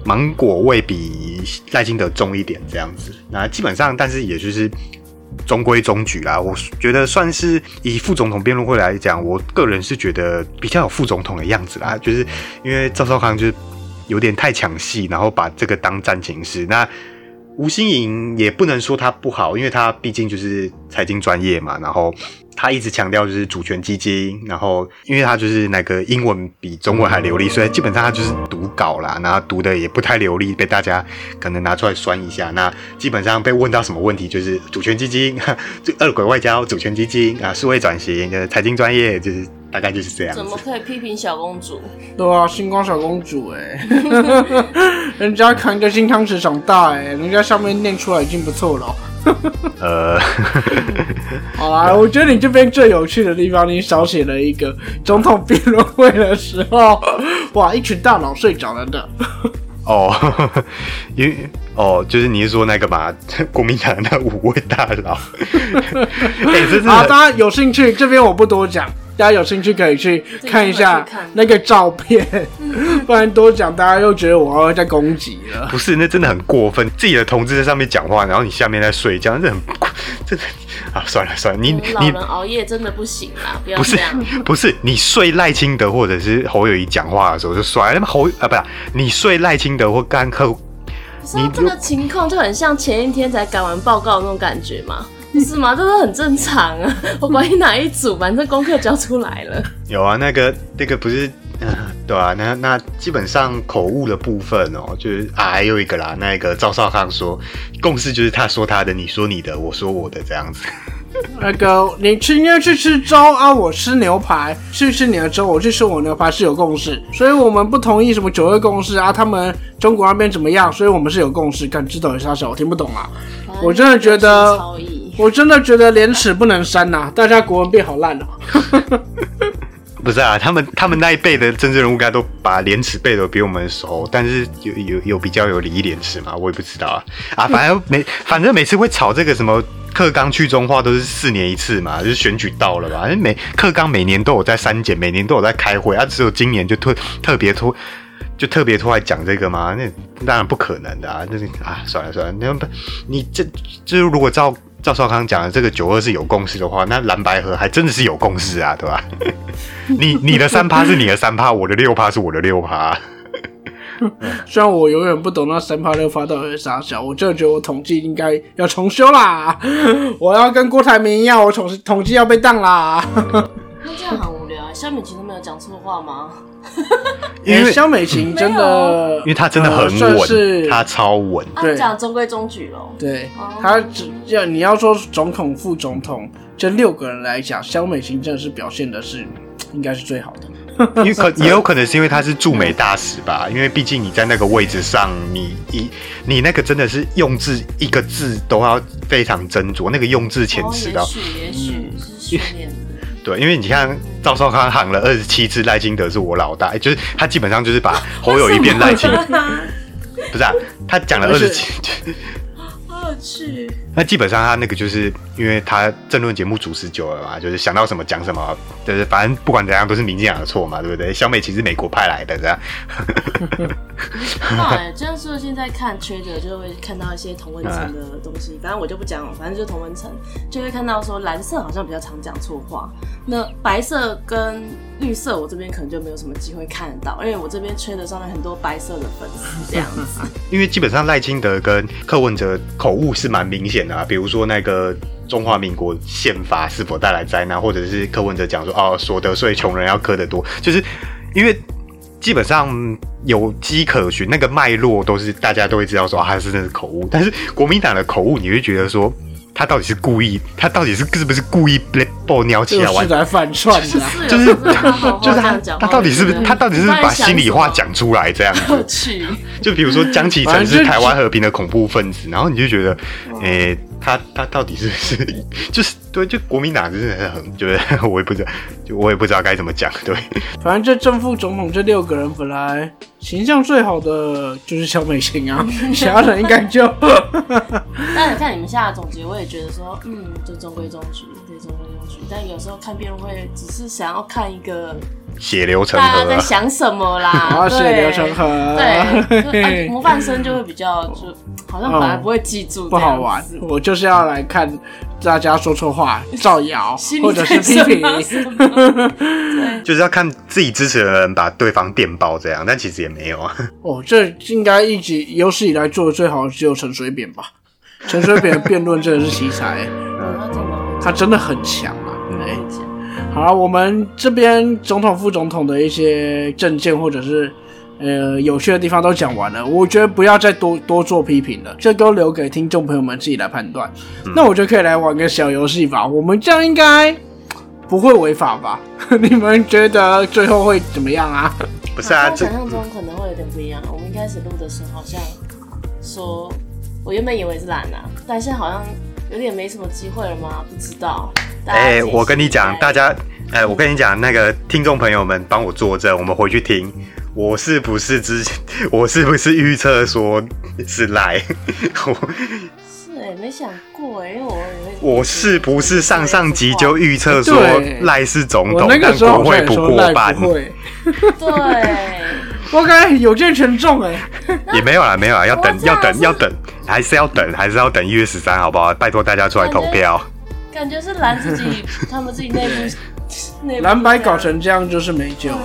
[0.03, 3.11] 芒果味比赖清德重一点这样子。
[3.31, 4.69] 那基本上，但是也就是
[5.45, 6.39] 中规中矩啦。
[6.39, 11.97] 我觉得算是以副总统辩论会来讲，我个人是觉得比较有副总统的样子啦。
[11.97, 12.25] 就是
[12.63, 13.53] 因为赵少康就是。
[14.07, 16.65] 有点太抢戏，然后把这个当战情室。
[16.69, 16.87] 那
[17.57, 21.77] 吴新颖也不能说他不好，因为他毕竟就是财经专业嘛。
[21.79, 22.13] 然后
[22.55, 31.03] 他一直强调就是主权基金，然后因为他就是那个英文比中文还流利，所以基本上他就是读稿啦，然后读的也不太流利，被大家
[31.39, 32.51] 可能拿出来酸一下。
[32.51, 35.35] 那基本上被问到什么问题，就是主权基金、
[35.83, 39.56] 这恶鬼外交、主权基金啊、数位转型、财经专业，就是。
[39.71, 40.35] 大概就是这样。
[40.35, 41.81] 怎么可以批评小公主？
[42.17, 43.87] 对啊，星光小公主 哎，
[45.17, 48.95] 人家扛着金汤匙长大哎，人家上面念出来已经不错了。
[49.81, 50.17] 呃，
[51.57, 57.01] 好啦，我觉得你这边最有趣的地方，你少写了一个总统辩论会的时候，
[57.53, 59.09] 哇，一群大佬睡着了的。
[59.85, 60.13] 哦，
[61.15, 63.13] 因为哦，就是你是说那个嘛，
[63.51, 65.17] 国民党那五位大佬。
[65.91, 68.89] 哎，这是啊，大家有兴趣，这边我不多讲。
[69.17, 72.25] 大家有兴趣可以去看一下那个照片，
[73.05, 75.67] 不然多讲大家又觉得我要在攻击了。
[75.71, 76.87] 不是，那真的很过分。
[76.95, 79.59] 自己的同志在上面讲话，然后你下面在睡觉，这很，
[80.25, 80.37] 这
[80.93, 84.25] 啊，算了算了，你你老人熬夜真的不行啦，不要不是这样。
[84.45, 88.61] 不是你睡赖清德或者是侯友谊讲话的时候就摔，那么侯啊不是
[88.93, 90.55] 你睡赖清德或干客
[91.35, 95.75] 你这个情况就很像前一天才改完报告的那种感觉嘛，不 是吗？
[95.75, 96.95] 这都很正常啊。
[97.19, 99.63] 我管你哪一组，反正功课交出来了。
[99.87, 101.27] 有啊，那个那个不是，
[101.61, 101.67] 嗯、
[102.05, 107.39] 对啊，那那基本上口误的部分哦，就是啊，还有一个啦，那个赵少康说
[107.81, 110.65] 共识就是他说他的，你说你的，我说我的这样子。
[111.39, 121.65] 那个你今天去吃粥啊，我吃牛排，去吃你的粥，我去吃我牛排是有共识，所以我们不同意什么九二共识啊，他们中国那边怎么样，所以我们是有共识。
[121.65, 123.09] 干知道一下小，我听不懂啊，
[123.63, 124.96] 我真的觉得超意。
[125.19, 129.01] 我真的觉得廉耻不能删呐、大家国文变好烂哦、
[130.03, 136.35] 不是啊，他们他们那一辈的政治人物应该都把廉耻背的比我们熟，但是有有有比较有礼义廉耻嘛？
[136.35, 137.03] 我也不知道啊。
[137.35, 139.61] 啊，反正每反正每次会吵这个什么
[139.93, 143.09] 课纲去中化都是四年一次嘛，就是选举到了吧？
[143.17, 147.75] 每课纲每年都有在删减，每年都有在开会，啊，只有今年就特特别突
[148.37, 149.75] 就特别突然讲这个嘛？
[149.75, 149.89] 那
[150.25, 151.25] 当然不可能的啊！
[151.29, 152.65] 那是啊，算了算了，那不
[153.07, 153.43] 你这
[153.83, 159.03] 就是如果照赵少康讲的这个九二是有共识的话，那蓝白河还真的是有共识啊，对吧？
[159.99, 162.97] 你你的三趴是你的三趴，我的六趴是我的六趴。
[164.45, 169.59] 虽然我永远不懂那三趴六趴到底是啥小，我真的觉得我统计应该要重修啦！
[170.19, 173.03] 我要跟郭台铭一样，我统统计要被当啦！
[173.83, 174.73] 那这样很无聊、欸。
[174.73, 176.29] 肖美琴都没有讲错话吗？
[177.43, 181.45] 因为因为肖美琴真的，因为她真的很稳是稳，他超稳。
[181.53, 182.93] 啊，对讲中规中矩咯。
[182.99, 189.25] 对哦他只要你要说总统、副总统这六个人来讲，肖美琴真的是表现的是
[189.73, 190.47] 应该是最好的。
[191.01, 195.89] 因为可 也有可能是因为他是驻美大使吧，因为毕竟你在那个位置上，你一
[196.25, 200.99] 你那个真的是用字一个字都要非常斟酌，那个用字遣哦，词的。
[201.01, 202.75] 也许也许是训练的。
[203.27, 209.11] 对，因为你看赵少康喊了二十七次赖清德是我老大，就是他基本上就是把 侯友谊变赖清，
[210.31, 210.53] 不是啊，
[210.87, 211.73] 他讲了二十七，
[212.87, 213.69] 好有趣。
[213.97, 221.11] 那基本上他那个就是因为他政论节目主持久了嘛，就是想到什么讲什么，就是反正不管怎样都是民进党的错嘛，对不对？
[221.11, 222.59] 小美其实美国派来的这样，
[224.55, 230.11] 那这样说，现在看 Trader 就会看到一些同文层的东西，反正我就不讲了，反正就是同文层，
[230.51, 232.87] 就会看到说蓝色好像比较常讲错话，
[233.25, 234.63] 那白色跟
[234.99, 240.21] 绿色我这边可能就没有什么机会看得到，因为我这边 Trader 上面很多白色的粉丝这样子。
[240.53, 244.95] 因为基本上赖清德跟柯文哲口误是蛮明显啊，比如说那个
[245.27, 250.83] 中华民国宪法是否带来灾难，或者是柯文哲讲说哦所得税穷人要磕得多，就是
[251.33, 251.57] 因为
[252.19, 259.13] 基本上有迹可循，那个脉络都是大家都会知道说、啊、他是真的是口误，但是国民党的口误你会觉得说。
[259.59, 260.39] 他到底是故意？
[260.55, 263.19] 他到底是是不是故意被爆鸟起来玩就是？
[263.19, 264.53] 来反串的啊、是就是
[265.41, 268.53] 他他到底是不是他到底是不是把心里话讲出来这样
[268.85, 269.11] 子？
[269.59, 272.95] 就比如说江启臣是台湾和平的恐怖分子，然后你就觉得，
[273.41, 278.51] 诶、他他到底是不 是就是对，就国民党真的是很，就是我也不知道，
[278.85, 280.15] 就我也不知道该怎么讲，对，
[280.61, 286.87] 反正这正副总统这六个人本来形象最好的就是小美琴啊，其他人应该就
[288.15, 292.19] 但你看你们下的总结，我也觉得说，嗯，就中规中矩，对，中规中矩。
[292.29, 294.95] 但有时候看辩论会，只是想要看一个
[295.39, 296.25] 血流成大家河啊。
[296.29, 298.75] 在想什么啦，然 后对血流成河，
[299.51, 301.35] 对， 模范生就会比较，就
[301.71, 303.43] 好像本来不会记住，不好玩。
[303.61, 304.71] 我就是要来看
[305.21, 308.01] 大家说错话、造谣或者是批在评。
[309.83, 313.55] 就是要看自己支持的人把对方电爆这样，但其实也没有啊。
[313.81, 317.51] 哦，这应该一集有史以来做的最好的只有陈水扁吧？
[318.07, 319.87] 陈水扁的辩论真的是奇才，
[321.01, 321.95] 他真的很强
[323.37, 327.53] 好，我们这边总统、副总统的一些政见或者是
[327.99, 333.87] 呃有趣的地方都讲完了，我觉得不要再多多做批评了，这都留给听众朋友们自己来判断。
[334.35, 337.15] 那我觉得可以来玩个小游戏吧，我们这样应该
[337.87, 338.79] 不会违法吧？
[339.21, 341.53] 你们觉得最后会怎么样啊？
[341.95, 343.79] 不是啊，想象中可能会有点不一样。
[343.93, 345.21] 我们一开始录的时候好像
[346.01, 346.51] 说，
[347.05, 348.81] 我原本以为是懒啊，但现在好像
[349.31, 350.63] 有点没什么机会了吗？
[350.69, 351.31] 不知道。
[351.65, 353.13] 哎、我跟你讲，大家，
[353.51, 356.91] 哎、我跟你讲，那个听众朋友们帮我作证，我们回去听，
[357.33, 358.55] 我是不是之前，
[358.91, 360.41] 我是不是预测说
[360.87, 361.41] 是赖？
[362.07, 370.71] 我是哎、哎、没想过哎，因为我我是不是上上集就预测说对赖是总我统，但国会不过半 对，
[372.71, 374.19] 我感觉有见权重哎。
[374.73, 376.51] 也没有啦，没有啦，要等要等要等，
[376.85, 378.93] 还是要等，还是要等一月十三，好不好？
[378.93, 380.21] 拜托大家出来投票。
[380.73, 385.59] 感觉是蓝自己他们自己内部内蓝白搞成这样就是没救了。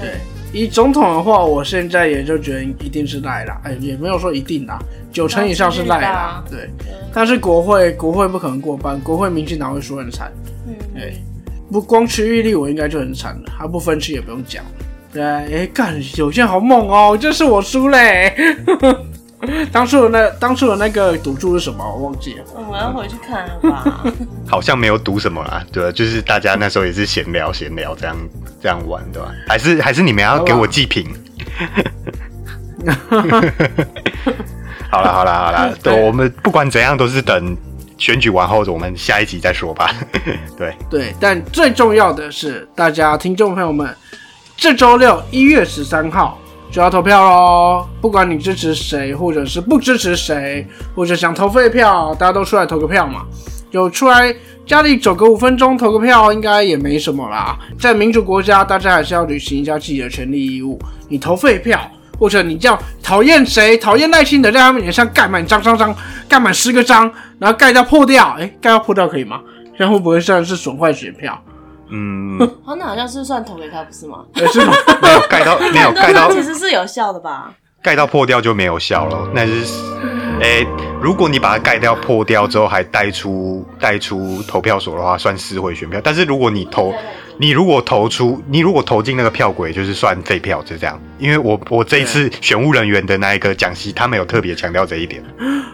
[0.00, 0.14] 对，
[0.52, 4.78] 以总统的话，我现在也就觉得一定是赖啦，哎，也没有说一定啦，
[5.12, 6.70] 九成以上是赖啦，对。
[7.12, 10.32] 但是国会国会不可能过半，国会民进党会输很惨，
[10.66, 11.20] 嗯，对。
[11.70, 14.70] 不光区域力我应该就很惨了，他不分区也不用讲了。
[15.12, 18.34] 对啊，哎，干有些好猛哦，这是我输嘞。
[19.72, 21.82] 当初的那当初的那个赌注是什么？
[21.82, 22.44] 我忘记了。
[22.54, 24.04] 我们要回去看了吧？
[24.46, 28.14] 好像没有赌什么啦，对，就是大家那时候也是闲聊闲聊这样
[28.60, 29.32] 这样玩，对吧？
[29.48, 31.08] 还是还是你们要给我祭品？
[34.90, 37.56] 好了好了好了，对，我们不管怎样都是等
[37.96, 39.90] 选举完后，我们下一集再说吧。
[40.58, 43.88] 对，对，但最重要的是，大家听众朋友们，
[44.60, 46.38] 这周六一月十三号
[46.70, 47.88] 就要投票喽。
[47.98, 53.22] 不管你支持谁，或者是不支持谁，或者想投废票，大家都出来投个票嘛。
[53.70, 54.36] 有出来
[54.66, 57.58] 家里走个五分钟投个票，应该也没什么啦。
[57.78, 60.78] 在民主国家，大家还是要履行一下自己的权利义务。
[61.08, 61.80] 你投废票，
[62.18, 65.96] 或者你叫讨厌谁，讨厌耐心的，在他们脸上盖满章章章，
[66.28, 69.40] 盖满十个章，然后盖到破掉，哎，盖到破掉可以吗？
[69.78, 71.42] 这样会不会算是损坏选票？
[71.90, 74.24] 嗯，好， 那好像是算投给他，不是吗？
[74.34, 74.72] 也是吗？
[75.02, 77.52] 没有盖到 没有盖到其实是有效的吧？
[77.82, 79.64] 盖到破掉就没有效了，那是，
[80.40, 80.66] 诶、
[81.00, 85.98] 如果你把它盖掉破掉之后还带出带出投票所的话，算撕毁选票。
[86.04, 86.92] 但是如果你投，
[87.38, 91.00] 你如果投出，你如果投进那个票轨，就是算废票，就这样。
[91.18, 95.24] 因为我我这一次选务人员的那一个讲席，他们有特别强调这一点。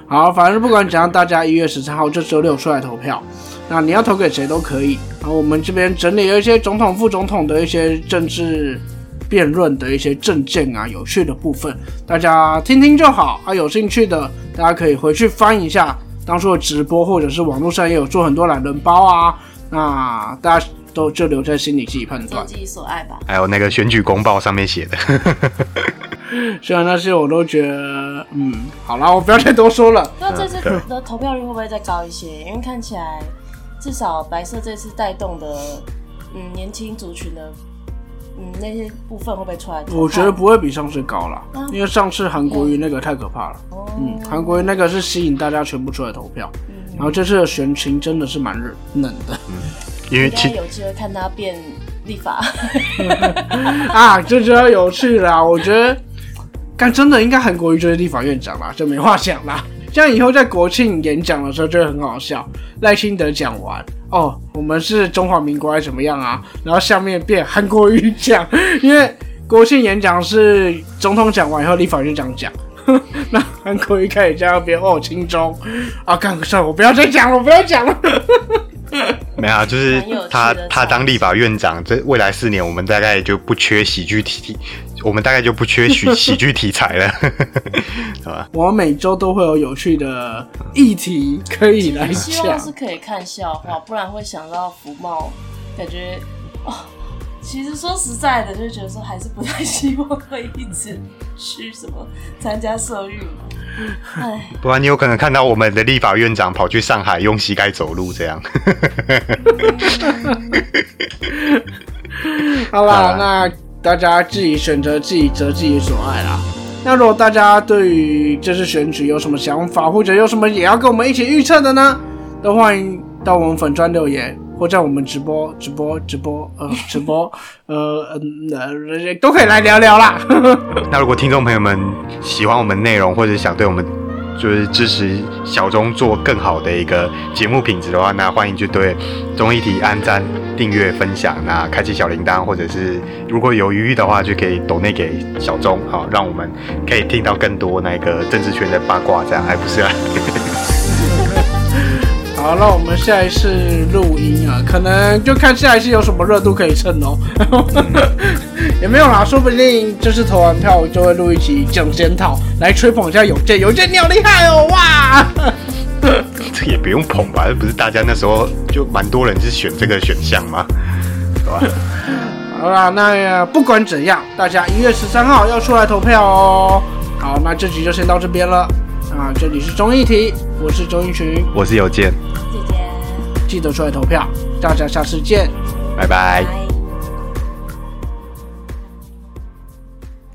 [0.06, 3.20] 好，反正不管怎样，大家一月十三号这周六出来投票。
[3.68, 4.98] 那你要投给谁都可以。
[5.20, 8.80] 然后我们这边整理了一些总统、副总统的一些政治
[9.28, 13.40] 辩论的一些政见啊，有趣的部分，大家听听就好。
[13.44, 19.38] 啊，有兴趣的大家可以回去翻一下当初的直播，或者是网络上也有做很多懒人包啊。
[19.68, 22.28] 那大家都就留在心里自己判断。
[22.28, 23.18] 做自己所爱吧。
[23.26, 24.96] 还有那个选举公报上面写的，
[26.62, 28.54] 虽然那些我都觉得，嗯，
[28.84, 30.08] 好了，我不要再多说了。
[30.20, 32.44] 那这次的投票率会不会再高一些？
[32.46, 33.20] 因为看起来
[33.86, 35.46] 至少白色这次带动的，
[36.34, 37.52] 嗯，年轻族群的，
[38.36, 39.84] 嗯，那些部分会不会出来？
[39.92, 43.60] 我觉得不会比上次高了，嗯因为上次韩国瑜那个太可怕了。
[43.70, 46.50] 哦，嗯，韩国瑜那个是吸引大家全部出来投票，
[46.96, 49.38] 然后这次的选情真的是蛮冷冷的
[50.10, 51.56] 因为其有机会看他变
[52.06, 52.44] 立法。
[53.94, 55.40] 啊，这就要有趣啦。
[55.40, 55.96] 我觉得，
[56.76, 59.64] 但真的应该韩国瑜就是立法院长啦，就没话讲啦。
[59.96, 62.46] 这样以后在国庆演讲的时候就会很好笑。
[62.82, 66.42] 赖清德讲完，哦，我们是中华民国还是怎么样啊？
[66.62, 68.46] 然后下面变韩国瑜讲，
[68.82, 69.10] 因为
[69.46, 72.52] 国庆演讲是总统讲完以后，立法院长讲。
[73.32, 75.58] 那韩国瑜开始在那边哦，轻中
[76.04, 77.98] 啊，干算了，我不要再讲了，我不要讲了。
[79.38, 84.56] 没有啊，就是他他当立法院长，这未来四年我们大概就不缺喜剧题，
[85.06, 87.08] 我们大概就不缺喜 喜剧题材了，
[88.26, 88.48] 好吧？
[88.52, 90.44] 我们每周都会有有趣的
[90.74, 92.72] 议题可以来讲希望是。
[92.72, 95.30] 可以看笑话，不然会想到福茂，
[95.78, 96.18] 感觉
[96.64, 96.74] 哦。
[97.40, 101.00] 其实说实在的，就觉得说还是不太希望会一直
[101.36, 102.04] 去什么
[102.40, 103.44] 参加社运嘛。
[104.16, 108.42] 哎，不然你有可能看到我们的立法院长跑去上海用膝盖走路这样。
[112.72, 113.48] 好啦，好啦那
[113.86, 116.40] 大家自己选择自己择自己所爱啦。
[116.84, 121.96] 那如果大家对于这次选举有什么想法，或者有什么也要跟我们一起预测的呢，
[122.42, 127.30] 都欢迎到我们粉专留言，或在我们直播、直播、直播、呃直播、
[127.66, 130.18] 呃 嗯呃都可以来聊聊啦。
[130.90, 131.78] 那如果听众朋友们
[132.20, 133.86] 喜欢我们内容，或者想对我们
[134.38, 138.94] 就是支持小钟做更好的一个节目品质的话，那欢迎就对
[139.36, 140.22] 综艺题按赞、
[140.56, 146.50] 订阅、分享，那开启小铃铛，或者是如果有余裕的话，就可以抖内给小钟，好，让我们
[146.86, 149.90] 可以听到更多那个政治圈的八卦，这样还不是啊？
[152.46, 153.48] 好，那我们下一次
[153.92, 157.18] 录音啊，可能就看下一次有什么热度可以蹭哦。
[158.80, 165.26] 也没有啦，说不定这次投完票就会录一期讲检讨，来吹捧一下有健，有健你好厉害哦，哇！
[166.54, 167.48] 这也不用捧吧？
[167.58, 170.64] 不是大家那时候就蛮多人是选这个选项吗？
[171.34, 171.60] 对吧？
[172.62, 176.80] 好啦，那、呃不管怎样，大家一月十三号要出来投票哦。
[177.18, 178.68] 好，那这集就先到这边了。
[179.16, 182.12] 啊，这里是综艺题，我是周一群，我是有健，
[182.52, 182.74] 姐姐，
[183.48, 184.28] 记得出来投票，
[184.60, 185.50] 大家下次见。
[185.96, 186.44] 拜拜。
[186.44, 186.75] 拜。